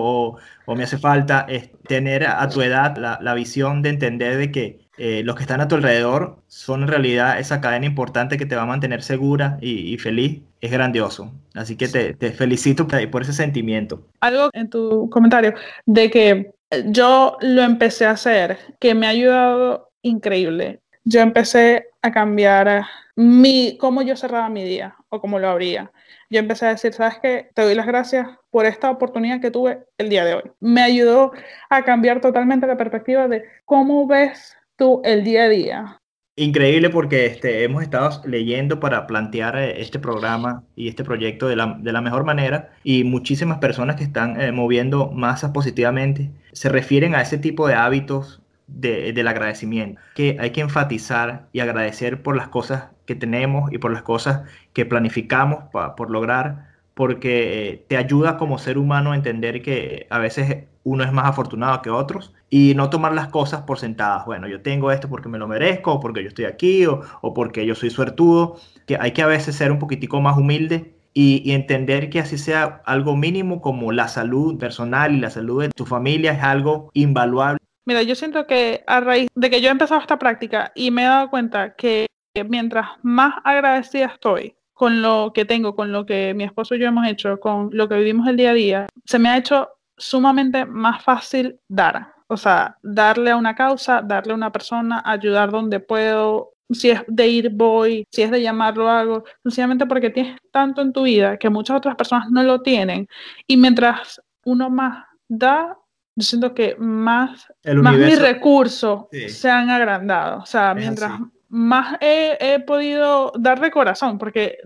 o, 0.66 0.76
me 0.76 0.84
hace 0.84 0.98
falta, 0.98 1.46
es 1.50 1.72
tener 1.84 2.26
a 2.26 2.48
tu 2.48 2.62
edad 2.62 2.96
la 2.98 3.34
visión 3.34 3.82
de 3.82 3.90
entender 3.90 4.38
de 4.38 4.52
que 4.52 4.89
eh, 5.02 5.24
los 5.24 5.38
que 5.38 5.44
están 5.44 5.62
a 5.62 5.68
tu 5.70 5.76
alrededor 5.76 6.44
son 6.48 6.82
en 6.82 6.90
realidad 6.90 7.40
esa 7.40 7.62
cadena 7.62 7.86
importante 7.86 8.38
que 8.38 8.46
te 8.46 8.58
va 8.58 8.64
a 8.64 8.66
mantener 8.66 9.02
segura 9.02 9.58
y, 9.62 9.98
feliz. 9.98 10.42
Es 10.60 10.72
grandioso. 10.72 11.32
Así 11.54 11.78
que 11.78 11.88
te, 11.88 12.14
te, 12.14 12.32
felicito 12.32 12.86
por 13.10 13.22
ese 13.22 13.32
sentimiento. 13.32 14.06
Algo 14.20 14.50
en 14.52 14.70
tu 14.70 15.10
comentario 15.10 15.54
de 15.86 16.12
que 16.12 16.52
yo 16.88 17.38
lo 17.40 17.62
empecé 17.62 18.08
a 18.08 18.12
hacer, 18.12 18.58
que 18.80 18.94
me 18.94 19.08
ha 19.08 19.12
ayudado 19.12 19.90
increíble. 20.02 20.82
Yo 21.06 21.22
empecé 21.22 21.88
a 22.02 22.12
cambiar 22.12 22.86
mi, 23.16 23.78
cómo 23.80 24.02
yo 24.02 24.18
cerraba 24.18 24.50
mi 24.50 24.64
día 24.64 24.96
o 25.08 25.22
cómo 25.22 25.40
lo 25.40 25.50
abría. 25.50 25.92
Yo 26.30 26.40
empecé 26.40 26.66
a 26.66 26.70
decir, 26.70 26.94
¿sabes 26.94 27.20
qué? 27.22 27.50
Te 27.54 27.64
doy 27.64 27.74
las 27.74 27.88
gracias 27.88 28.28
por 28.52 28.66
esta 28.66 28.92
oportunidad 28.92 29.42
que 29.42 29.50
tuve 29.50 29.86
el 29.98 30.10
día 30.10 30.26
de 30.26 30.36
hoy. 30.36 30.44
Me 30.60 30.82
ayudó 30.82 31.32
a 31.70 31.84
cambiar 31.84 32.22
totalmente 32.22 32.68
la 32.68 32.78
perspectiva 32.78 33.28
de 33.28 33.46
cómo 33.66 34.06
ves 34.06 34.56
tú 34.80 35.02
el 35.04 35.24
día 35.24 35.44
a 35.44 35.50
día? 35.50 35.98
Increíble 36.36 36.90
porque 36.90 37.26
este, 37.26 37.66
hemos 37.66 37.84
estado 37.84 38.22
leyendo 38.26 38.80
para 38.80 39.06
plantear 39.08 39.58
eh, 39.58 39.82
este 39.82 40.00
programa 40.00 40.64
y 40.74 40.88
este 40.88 41.04
proyecto 41.04 41.50
de 41.50 41.58
la, 41.58 41.78
de 41.82 41.92
la 41.92 42.00
mejor 42.00 42.24
manera 42.24 42.72
y 42.82 43.04
muchísimas 43.04 43.58
personas 43.58 43.98
que 43.98 44.06
están 44.06 44.40
eh, 44.40 44.54
moviendo 44.54 45.12
masas 45.12 45.52
positivamente 45.52 46.32
se 46.54 46.70
refieren 46.70 47.14
a 47.14 47.22
ese 47.22 47.38
tipo 47.38 47.68
de 47.68 47.74
hábitos 47.74 48.42
de, 48.68 49.12
del 49.12 49.28
agradecimiento, 49.28 50.00
que 50.16 50.38
hay 50.40 50.52
que 50.52 50.62
enfatizar 50.62 51.50
y 51.52 51.60
agradecer 51.60 52.24
por 52.24 52.38
las 52.38 52.48
cosas 52.48 52.86
que 53.06 53.16
tenemos 53.16 53.74
y 53.74 53.78
por 53.80 53.92
las 53.92 54.04
cosas 54.04 54.44
que 54.72 54.86
planificamos 54.86 55.66
por 55.98 56.10
lograr, 56.10 56.70
porque 56.94 57.70
eh, 57.70 57.86
te 57.90 57.98
ayuda 57.98 58.38
como 58.38 58.60
ser 58.60 58.78
humano 58.78 59.12
a 59.12 59.16
entender 59.16 59.62
que 59.62 60.08
a 60.10 60.20
veces 60.20 60.66
uno 60.90 61.04
es 61.04 61.12
más 61.12 61.26
afortunado 61.26 61.84
que 61.84 61.92
otros 61.92 62.34
y 62.50 62.74
no 62.76 62.90
tomar 62.90 63.14
las 63.14 63.28
cosas 63.28 63.62
por 63.62 63.78
sentadas. 63.78 64.26
Bueno, 64.26 64.48
yo 64.48 64.62
tengo 64.62 64.92
esto 64.92 65.08
porque 65.08 65.30
me 65.30 65.38
lo 65.38 65.48
merezco, 65.48 65.94
o 65.94 66.00
porque 66.00 66.24
yo 66.24 66.30
estoy 66.30 66.46
aquí, 66.46 66.86
o, 66.88 67.34
porque 67.36 67.66
yo 67.66 67.76
soy 67.76 67.92
suertudo, 67.92 68.58
que 68.88 68.98
hay 69.00 69.12
que 69.12 69.22
a 69.22 69.28
veces 69.28 69.56
ser 69.56 69.72
un 69.72 69.78
poquitico 69.78 70.20
más 70.20 70.36
humilde 70.36 70.96
y, 71.14 71.52
entender 71.52 72.10
que 72.10 72.20
así 72.20 72.38
sea 72.38 72.82
algo 72.86 73.16
mínimo 73.16 73.62
como 73.62 73.92
la 73.92 74.08
salud 74.08 74.58
personal 74.58 75.14
y 75.14 75.20
la 75.20 75.30
salud 75.30 75.62
de 75.62 75.70
tu 75.70 75.86
familia 75.86 76.32
es 76.32 76.42
algo 76.42 76.90
invaluable. 76.94 77.60
Mira, 77.86 78.02
yo 78.02 78.16
siento 78.16 78.48
que 78.48 78.84
a 78.88 79.00
raíz 79.00 79.28
de 79.36 79.50
que 79.50 79.62
yo 79.62 79.70
he 79.70 79.72
empezado 79.72 80.02
esta 80.02 80.18
práctica 80.18 80.72
y 80.76 80.90
me 80.90 81.04
he 81.04 81.06
dado 81.06 81.30
cuenta 81.30 81.76
que 81.76 82.08
mientras 82.48 82.88
más 83.04 83.36
agradecida 83.44 84.08
estoy 84.08 84.56
con 84.74 85.02
lo 85.02 85.34
que 85.34 85.44
tengo, 85.44 85.76
con 85.76 85.92
lo 85.92 86.06
que 86.06 86.34
mi 86.34 86.46
esposo 86.46 86.74
y 86.74 86.80
yo 86.80 86.88
hemos 86.88 87.06
hecho, 87.06 87.40
con 87.40 87.70
lo 87.74 87.90
que 87.90 87.96
vivimos 87.96 88.28
el 88.28 88.38
día 88.38 88.52
a 88.52 88.54
día, 88.54 88.88
se 89.04 89.20
me 89.20 89.28
ha 89.28 89.38
hecho 89.38 89.68
sumamente 90.00 90.66
más 90.66 91.04
fácil 91.04 91.60
dar. 91.68 92.14
O 92.28 92.38
sea, 92.38 92.78
darle 92.82 93.32
a 93.32 93.36
una 93.36 93.56
causa, 93.56 94.02
darle 94.02 94.34
a 94.34 94.36
una 94.36 94.52
persona, 94.52 95.02
ayudar 95.06 95.52
donde 95.52 95.80
puedo. 95.80 96.54
Si 96.72 96.92
es 96.92 97.02
de 97.08 97.28
ir, 97.28 97.50
voy. 97.50 98.08
Si 98.12 98.22
es 98.22 98.32
de 98.32 98.42
llamarlo, 98.42 98.90
hago. 98.90 99.24
Sencillamente 99.44 99.86
porque 99.86 100.10
tienes 100.10 100.38
tanto 100.52 100.82
en 100.82 100.94
tu 100.94 101.04
vida 101.04 101.38
que 101.38 101.50
muchas 101.50 101.78
otras 101.78 101.96
personas 101.96 102.30
no 102.32 102.44
lo 102.44 102.62
tienen. 102.62 103.08
Y 103.48 103.58
mientras 103.58 104.22
uno 104.46 104.70
más 104.70 105.06
da, 105.28 105.78
yo 106.16 106.24
siento 106.24 106.54
que 106.54 106.76
más, 106.78 107.48
más 107.64 107.96
mis 107.96 108.20
recursos 108.20 109.06
se 109.28 109.50
han 109.50 109.70
agrandado. 109.70 110.40
O 110.42 110.46
sea, 110.46 110.74
mientras 110.76 111.20
más 111.48 111.98
he, 112.00 112.38
he, 112.40 112.60
podido 112.60 113.32
dar 113.40 113.60
de 113.60 113.72
corazón, 113.72 114.20
porque 114.20 114.60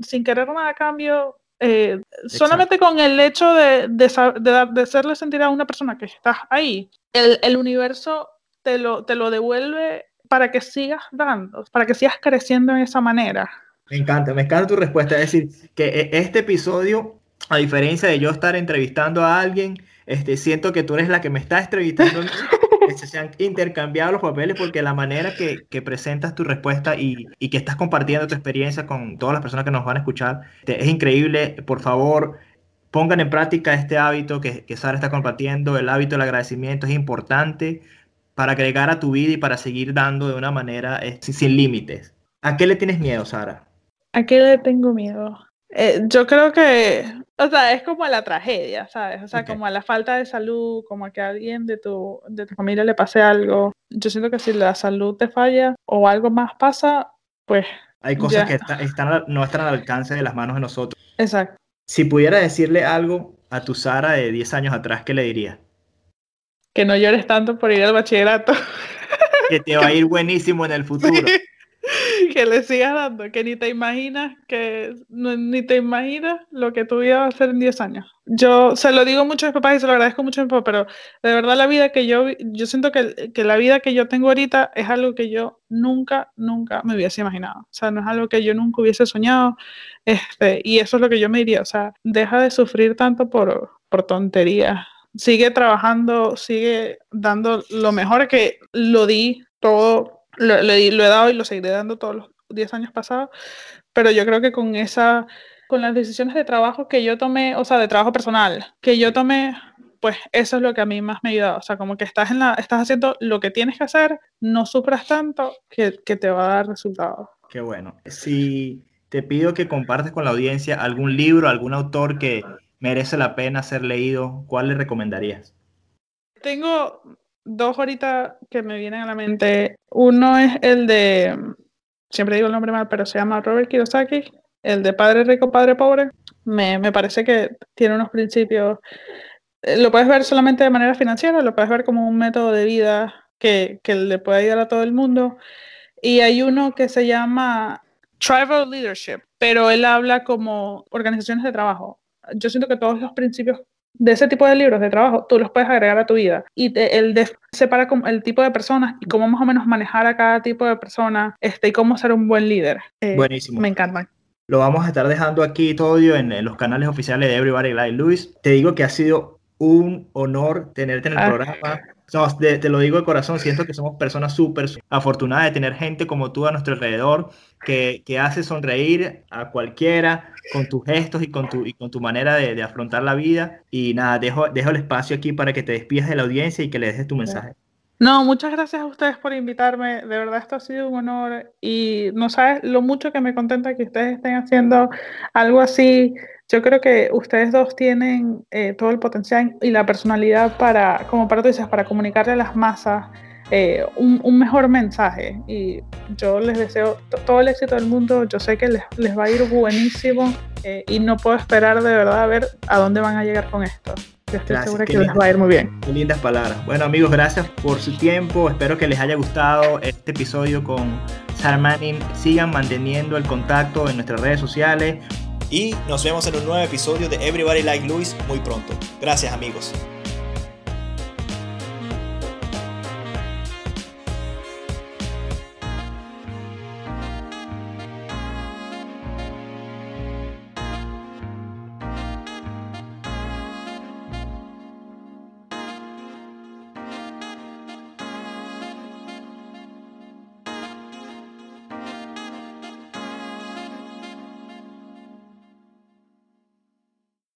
sin 0.00 0.22
querer 0.22 0.48
nada 0.48 0.68
a 0.68 0.74
cambio, 0.74 1.36
eh, 1.60 2.00
solamente 2.26 2.78
con 2.78 3.00
el 3.00 3.18
hecho 3.18 3.52
de, 3.54 3.88
de, 3.88 4.80
hacerle 4.80 5.16
sentir 5.16 5.42
a 5.42 5.48
una 5.48 5.66
persona 5.66 5.98
que 5.98 6.04
estás 6.04 6.38
ahí, 6.50 6.90
el, 7.12 7.38
el, 7.42 7.56
universo 7.56 8.28
te 8.62 8.78
lo, 8.78 9.04
te 9.04 9.14
lo 9.14 9.30
devuelve 9.30 10.06
para 10.28 10.50
que 10.50 10.60
sigas 10.60 11.02
dando, 11.10 11.64
para 11.72 11.86
que 11.86 11.94
sigas 11.94 12.16
creciendo 12.20 12.72
en 12.72 12.78
esa 12.78 13.00
manera. 13.00 13.50
Me 13.90 13.96
encanta, 13.96 14.34
me 14.34 14.42
encanta 14.42 14.66
tu 14.66 14.76
respuesta. 14.76 15.16
Es 15.18 15.32
decir, 15.32 15.70
que 15.74 15.86
e, 15.86 16.10
este 16.12 16.40
episodio, 16.40 17.18
a 17.48 17.56
diferencia 17.56 18.08
de 18.08 18.18
yo 18.18 18.30
estar 18.30 18.54
entrevistando 18.54 19.22
a 19.24 19.40
alguien, 19.40 19.76
este, 20.06 20.36
siento 20.36 20.72
que 20.72 20.82
tú 20.82 20.94
eres 20.94 21.08
la 21.08 21.20
que 21.20 21.30
me 21.30 21.38
está 21.38 21.60
entrevistando. 21.60 22.20
Se 22.96 23.18
han 23.18 23.30
intercambiado 23.38 24.12
los 24.12 24.20
papeles 24.20 24.56
porque 24.58 24.82
la 24.82 24.94
manera 24.94 25.34
que, 25.34 25.66
que 25.68 25.82
presentas 25.82 26.34
tu 26.34 26.44
respuesta 26.44 26.96
y, 26.96 27.26
y, 27.38 27.50
que 27.50 27.56
estás 27.56 27.76
compartiendo 27.76 28.26
tu 28.26 28.34
experiencia 28.34 28.86
con 28.86 29.18
todas 29.18 29.34
las 29.34 29.42
personas 29.42 29.64
que 29.64 29.70
nos 29.70 29.84
van 29.84 29.96
a 29.96 30.00
escuchar 30.00 30.42
es 30.66 30.86
increíble. 30.86 31.56
Por 31.66 31.80
favor, 31.80 32.38
pongan 32.90 33.20
en 33.20 33.30
práctica 33.30 33.74
este 33.74 33.98
hábito 33.98 34.40
que, 34.40 34.64
que 34.64 34.76
Sara 34.76 34.94
está 34.94 35.10
compartiendo. 35.10 35.78
El 35.78 35.88
hábito 35.88 36.14
del 36.14 36.22
agradecimiento 36.22 36.86
es 36.86 36.92
importante 36.92 37.82
para 38.34 38.52
agregar 38.52 38.88
a 38.88 39.00
tu 39.00 39.10
vida 39.10 39.32
y 39.32 39.36
para 39.36 39.56
seguir 39.56 39.94
dando 39.94 40.28
de 40.28 40.34
una 40.34 40.50
manera 40.50 40.98
eh, 41.02 41.18
sin 41.20 41.56
límites. 41.56 42.14
¿A 42.40 42.56
qué 42.56 42.66
le 42.68 42.76
tienes 42.76 43.00
miedo, 43.00 43.24
Sara? 43.24 43.64
¿A 44.12 44.24
qué 44.26 44.38
le 44.38 44.58
tengo 44.58 44.94
miedo? 44.94 45.47
Eh, 45.80 46.00
yo 46.08 46.26
creo 46.26 46.52
que, 46.52 47.04
o 47.36 47.48
sea, 47.48 47.72
es 47.72 47.84
como 47.84 48.02
a 48.02 48.08
la 48.08 48.24
tragedia, 48.24 48.88
¿sabes? 48.88 49.22
O 49.22 49.28
sea, 49.28 49.44
como 49.44 49.64
a 49.64 49.70
la 49.70 49.80
falta 49.80 50.16
de 50.16 50.26
salud, 50.26 50.82
como 50.88 51.04
a 51.04 51.12
que 51.12 51.20
a 51.20 51.28
alguien 51.28 51.66
de 51.66 51.76
tu, 51.76 52.20
de 52.28 52.46
tu 52.46 52.56
familia 52.56 52.82
le 52.82 52.96
pase 52.96 53.22
algo. 53.22 53.72
Yo 53.88 54.10
siento 54.10 54.28
que 54.28 54.40
si 54.40 54.52
la 54.52 54.74
salud 54.74 55.14
te 55.14 55.28
falla 55.28 55.76
o 55.86 56.08
algo 56.08 56.30
más 56.30 56.50
pasa, 56.58 57.12
pues... 57.44 57.64
Hay 58.00 58.16
cosas 58.16 58.48
que 58.48 58.58
están, 58.84 59.24
no 59.28 59.44
están 59.44 59.60
al 59.60 59.74
alcance 59.74 60.16
de 60.16 60.22
las 60.22 60.34
manos 60.34 60.56
de 60.56 60.62
nosotros. 60.62 61.00
Exacto. 61.16 61.56
Si 61.86 62.04
pudiera 62.04 62.38
decirle 62.38 62.84
algo 62.84 63.36
a 63.48 63.60
tu 63.60 63.76
Sara 63.76 64.14
de 64.14 64.32
10 64.32 64.54
años 64.54 64.74
atrás, 64.74 65.04
¿qué 65.04 65.14
le 65.14 65.22
dirías? 65.22 65.58
Que 66.74 66.84
no 66.84 66.96
llores 66.96 67.24
tanto 67.28 67.56
por 67.56 67.70
ir 67.70 67.84
al 67.84 67.92
bachillerato. 67.92 68.52
Que 69.48 69.60
te 69.60 69.76
va 69.76 69.86
a 69.86 69.92
ir 69.92 70.04
buenísimo 70.06 70.66
en 70.66 70.72
el 70.72 70.84
futuro. 70.84 71.14
que 72.32 72.46
le 72.46 72.62
sigas 72.62 72.94
dando, 72.94 73.30
que 73.30 73.44
ni 73.44 73.56
te 73.56 73.68
imaginas 73.68 74.36
que 74.46 74.94
ni 75.08 75.62
te 75.62 75.76
imaginas 75.76 76.40
lo 76.50 76.72
que 76.72 76.84
tu 76.84 76.98
vida 76.98 77.18
va 77.18 77.26
a 77.26 77.30
ser 77.30 77.50
en 77.50 77.58
10 77.58 77.80
años. 77.80 78.06
Yo 78.26 78.76
se 78.76 78.92
lo 78.92 79.04
digo 79.04 79.24
mucho 79.24 79.46
a 79.46 79.48
mis 79.48 79.54
papás 79.54 79.76
y 79.76 79.80
se 79.80 79.86
lo 79.86 79.92
agradezco 79.92 80.22
mucho 80.22 80.40
a 80.40 80.44
mi 80.44 80.50
papá, 80.50 80.64
pero 80.64 80.86
de 81.22 81.34
verdad 81.34 81.56
la 81.56 81.66
vida 81.66 81.90
que 81.90 82.06
yo, 82.06 82.26
yo 82.38 82.66
siento 82.66 82.92
que, 82.92 83.32
que, 83.32 83.44
la 83.44 83.56
vida 83.56 83.80
que 83.80 83.94
yo 83.94 84.08
tengo 84.08 84.28
ahorita 84.28 84.70
es 84.74 84.88
algo 84.88 85.14
que 85.14 85.30
yo 85.30 85.60
nunca, 85.68 86.30
nunca 86.36 86.82
me 86.84 86.94
hubiese 86.94 87.22
imaginado. 87.22 87.60
O 87.60 87.68
sea, 87.70 87.90
no 87.90 88.00
es 88.00 88.06
algo 88.06 88.28
que 88.28 88.42
yo 88.42 88.54
nunca 88.54 88.82
hubiese 88.82 89.06
soñado. 89.06 89.56
Este, 90.04 90.60
y 90.64 90.78
eso 90.78 90.96
es 90.96 91.00
lo 91.00 91.08
que 91.08 91.18
yo 91.18 91.28
me 91.28 91.38
diría, 91.38 91.62
o 91.62 91.66
sea, 91.66 91.92
deja 92.04 92.40
de 92.42 92.50
sufrir 92.50 92.96
tanto 92.96 93.30
por, 93.30 93.70
por 93.88 94.02
tonterías. 94.04 94.86
Sigue 95.16 95.50
trabajando, 95.50 96.36
sigue 96.36 96.98
dando 97.10 97.64
lo 97.70 97.92
mejor 97.92 98.28
que 98.28 98.58
lo 98.72 99.06
di 99.06 99.42
todo 99.60 100.17
lo, 100.38 100.54
he 100.54 101.08
dado 101.08 101.30
y 101.30 101.34
lo 101.34 101.44
seguiré 101.44 101.70
dando 101.70 101.98
todos 101.98 102.16
los 102.16 102.30
10 102.48 102.74
años 102.74 102.92
pasados, 102.92 103.30
pero 103.92 104.10
yo 104.10 104.24
creo 104.24 104.40
que 104.40 104.52
con 104.52 104.74
esa, 104.74 105.26
con 105.68 105.82
las 105.82 105.94
decisiones 105.94 106.34
de 106.34 106.44
trabajo 106.44 106.88
que 106.88 107.04
yo 107.04 107.18
tomé, 107.18 107.56
o 107.56 107.64
sea, 107.64 107.78
de 107.78 107.88
trabajo 107.88 108.12
personal, 108.12 108.74
que 108.80 108.98
yo 108.98 109.12
tomé, 109.12 109.54
pues 110.00 110.16
eso 110.32 110.56
es 110.56 110.62
lo 110.62 110.74
que 110.74 110.80
a 110.80 110.86
mí 110.86 111.02
más 111.02 111.18
me 111.22 111.30
ha 111.30 111.32
ayudado. 111.32 111.58
O 111.58 111.62
sea, 111.62 111.76
como 111.76 111.96
que 111.96 112.04
estás, 112.04 112.30
en 112.30 112.38
la, 112.38 112.54
estás 112.54 112.82
haciendo 112.82 113.16
lo 113.20 113.40
que 113.40 113.50
tienes 113.50 113.78
que 113.78 113.84
hacer, 113.84 114.20
no 114.40 114.66
sufras 114.66 115.06
tanto 115.06 115.52
que, 115.68 115.98
que 116.04 116.16
te 116.16 116.30
va 116.30 116.46
a 116.46 116.54
dar 116.54 116.66
resultados. 116.68 117.28
Qué 117.48 117.60
bueno. 117.60 117.96
Si 118.06 118.84
te 119.08 119.22
pido 119.22 119.54
que 119.54 119.68
compartes 119.68 120.12
con 120.12 120.24
la 120.24 120.30
audiencia 120.30 120.80
algún 120.80 121.16
libro, 121.16 121.48
algún 121.48 121.74
autor 121.74 122.18
que 122.18 122.42
merece 122.78 123.16
la 123.16 123.34
pena 123.34 123.62
ser 123.62 123.82
leído, 123.82 124.44
¿cuál 124.46 124.68
le 124.68 124.74
recomendarías? 124.74 125.54
Tengo 126.42 127.02
dos 127.44 127.78
ahorita 127.78 128.38
que 128.50 128.62
me 128.62 128.78
vienen 128.78 129.02
a 129.02 129.06
la 129.06 129.14
mente. 129.14 129.76
Uno 129.90 130.38
es 130.38 130.56
el 130.62 130.86
de, 130.86 131.36
siempre 132.10 132.36
digo 132.36 132.46
el 132.46 132.52
nombre 132.52 132.72
mal, 132.72 132.88
pero 132.88 133.06
se 133.06 133.18
llama 133.18 133.40
Robert 133.40 133.68
Kiyosaki, 133.68 134.24
el 134.62 134.82
de 134.82 134.92
Padre 134.92 135.24
Rico, 135.24 135.50
Padre 135.50 135.74
Pobre. 135.74 136.10
Me, 136.44 136.78
me 136.78 136.92
parece 136.92 137.24
que 137.24 137.56
tiene 137.74 137.94
unos 137.94 138.10
principios. 138.10 138.78
Eh, 139.62 139.76
lo 139.76 139.90
puedes 139.90 140.08
ver 140.08 140.24
solamente 140.24 140.64
de 140.64 140.70
manera 140.70 140.94
financiera, 140.94 141.42
lo 141.42 141.54
puedes 141.54 141.70
ver 141.70 141.84
como 141.84 142.08
un 142.08 142.18
método 142.18 142.52
de 142.52 142.64
vida 142.64 143.14
que, 143.38 143.80
que 143.82 143.94
le 143.94 144.18
puede 144.18 144.40
ayudar 144.40 144.58
a 144.60 144.68
todo 144.68 144.82
el 144.82 144.92
mundo. 144.92 145.36
Y 146.00 146.20
hay 146.20 146.42
uno 146.42 146.74
que 146.74 146.88
se 146.88 147.06
llama 147.06 147.82
Tribal 148.18 148.70
Leadership, 148.70 149.20
pero 149.38 149.70
él 149.70 149.84
habla 149.84 150.24
como 150.24 150.84
organizaciones 150.90 151.44
de 151.44 151.52
trabajo. 151.52 152.00
Yo 152.34 152.50
siento 152.50 152.68
que 152.68 152.76
todos 152.76 153.00
los 153.00 153.12
principios 153.12 153.60
de 153.94 154.12
ese 154.12 154.28
tipo 154.28 154.46
de 154.46 154.54
libros 154.54 154.80
de 154.80 154.90
trabajo, 154.90 155.26
tú 155.28 155.38
los 155.38 155.50
puedes 155.50 155.68
agregar 155.68 155.98
a 155.98 156.06
tu 156.06 156.14
vida. 156.14 156.44
Y 156.54 156.70
te, 156.70 156.98
el 156.98 157.14
de, 157.14 157.28
separa 157.52 157.88
el 158.06 158.22
tipo 158.22 158.42
de 158.42 158.50
personas 158.50 158.94
y 159.00 159.06
cómo 159.06 159.28
más 159.28 159.40
o 159.40 159.44
menos 159.44 159.66
manejar 159.66 160.06
a 160.06 160.16
cada 160.16 160.42
tipo 160.42 160.64
de 160.64 160.76
persona 160.76 161.36
este, 161.40 161.68
y 161.68 161.72
cómo 161.72 161.96
ser 161.98 162.12
un 162.12 162.28
buen 162.28 162.48
líder. 162.48 162.78
Eh, 163.00 163.16
Buenísimo. 163.16 163.60
Me 163.60 163.68
encantan. 163.68 164.08
Lo 164.46 164.60
vamos 164.60 164.84
a 164.84 164.88
estar 164.88 165.06
dejando 165.08 165.42
aquí 165.42 165.74
todo 165.74 165.98
en, 165.98 166.32
en 166.32 166.44
los 166.44 166.56
canales 166.56 166.88
oficiales 166.88 167.28
de 167.28 167.36
Everybody 167.36 167.74
Like 167.74 167.96
Luis. 167.96 168.34
Te 168.42 168.50
digo 168.50 168.74
que 168.74 168.84
ha 168.84 168.88
sido 168.88 169.40
un 169.58 170.08
honor 170.12 170.72
tenerte 170.74 171.08
en 171.08 171.14
el 171.14 171.18
ah. 171.18 171.26
programa. 171.26 171.80
Te, 172.38 172.68
lo 172.68 172.78
digo 172.78 172.96
de 172.96 173.04
corazón, 173.04 173.38
siento 173.38 173.66
que 173.66 173.74
somos 173.74 173.96
personas 173.96 174.34
súper 174.34 174.66
afortunadas 174.88 175.46
de 175.46 175.50
tener 175.52 175.74
gente 175.74 176.06
como 176.06 176.32
tú 176.32 176.46
a 176.46 176.52
nuestro 176.52 176.74
alrededor 176.74 177.30
que, 177.64 178.02
que, 178.06 178.18
hace 178.18 178.42
sonreír 178.42 179.24
a 179.30 179.50
cualquiera 179.50 180.32
con 180.52 180.68
tus 180.68 180.84
gestos 180.84 181.22
y 181.22 181.30
con 181.30 181.48
tu, 181.48 181.66
y 181.66 181.74
con 181.74 181.90
tu 181.90 182.00
manera 182.00 182.36
de, 182.36 182.54
de 182.54 182.62
afrontar 182.62 183.02
la 183.02 183.14
vida. 183.14 183.62
Y 183.70 183.94
nada, 183.94 184.18
dejo, 184.18 184.48
dejo 184.48 184.70
el 184.70 184.76
espacio 184.76 185.16
aquí 185.16 185.32
para 185.32 185.52
que 185.52 185.62
te 185.62 185.72
despidas 185.72 186.08
de 186.08 186.16
la 186.16 186.22
audiencia 186.22 186.64
y 186.64 186.70
que 186.70 186.78
le 186.78 186.86
dejes 186.86 187.06
tu 187.06 187.16
mensaje. 187.16 187.54
No, 188.00 188.24
muchas 188.24 188.52
gracias 188.52 188.80
a 188.80 188.86
ustedes 188.86 189.18
por 189.18 189.32
invitarme. 189.32 190.02
De 190.02 190.06
verdad, 190.06 190.38
esto 190.38 190.56
ha 190.56 190.60
sido 190.60 190.88
un 190.88 191.08
honor 191.08 191.52
y 191.60 192.10
no 192.14 192.30
sabes 192.30 192.62
lo 192.62 192.80
mucho 192.80 193.10
que 193.10 193.20
me 193.20 193.34
contenta 193.34 193.76
que 193.76 193.82
ustedes 193.84 194.16
estén 194.16 194.36
haciendo 194.36 194.88
algo 195.34 195.60
así. 195.60 196.14
Yo 196.50 196.62
creo 196.62 196.80
que 196.80 197.10
ustedes 197.12 197.52
dos 197.52 197.76
tienen 197.76 198.42
eh, 198.50 198.72
todo 198.72 198.88
el 198.88 198.98
potencial 198.98 199.56
y 199.60 199.70
la 199.70 199.84
personalidad 199.84 200.56
para, 200.56 201.06
como 201.10 201.28
para 201.28 201.42
tú 201.42 201.48
dices, 201.48 201.66
para 201.68 201.84
comunicarle 201.84 202.32
a 202.32 202.36
las 202.36 202.56
masas 202.56 203.04
eh, 203.50 203.84
un, 203.96 204.38
mejor 204.38 204.66
mensaje. 204.68 205.38
Y 205.46 205.80
yo 206.16 206.40
les 206.40 206.58
deseo 206.58 206.96
todo 207.26 207.42
el 207.42 207.48
éxito 207.48 207.74
del 207.74 207.84
mundo. 207.84 208.24
Yo 208.24 208.40
sé 208.40 208.56
que 208.56 208.68
les, 208.68 208.82
les 208.96 209.16
va 209.16 209.24
a 209.24 209.30
ir 209.30 209.42
buenísimo 209.44 210.32
eh, 210.64 210.84
y 210.88 211.00
no 211.00 211.18
puedo 211.18 211.36
esperar 211.36 211.82
de 211.82 211.92
verdad 211.92 212.22
a 212.22 212.26
ver 212.26 212.46
a 212.66 212.78
dónde 212.78 213.02
van 213.02 213.16
a 213.16 213.24
llegar 213.24 213.50
con 213.50 213.62
esto. 213.62 213.94
Yo 214.32 214.38
estoy 214.38 214.56
segura 214.56 214.86
que 214.86 214.98
les 214.98 215.08
va 215.08 215.26
a 215.26 215.30
ir 215.30 215.36
muy 215.36 215.48
bien. 215.48 215.78
Qué 215.82 215.92
lindas 215.92 216.18
palabras. 216.18 216.64
Bueno, 216.64 216.86
amigos, 216.86 217.10
gracias 217.10 217.46
por 217.62 217.78
su 217.78 217.96
tiempo. 217.98 218.48
Espero 218.48 218.78
que 218.78 218.88
les 218.88 219.00
haya 219.00 219.16
gustado 219.16 219.80
este 219.80 220.12
episodio 220.12 220.64
con 220.64 220.98
Sarah 221.36 221.58
Manning. 221.58 221.98
Sigan 222.14 222.50
manteniendo 222.50 223.18
el 223.18 223.24
contacto 223.24 223.88
en 223.88 223.96
nuestras 223.96 224.20
redes 224.20 224.40
sociales. 224.40 224.96
Y 225.50 225.74
nos 225.88 226.04
vemos 226.04 226.26
en 226.26 226.36
un 226.36 226.44
nuevo 226.44 226.62
episodio 226.62 227.08
de 227.08 227.16
Everybody 227.26 227.62
Like 227.62 227.86
Luis 227.86 228.14
muy 228.26 228.38
pronto. 228.40 228.74
Gracias, 229.00 229.32
amigos. 229.32 229.72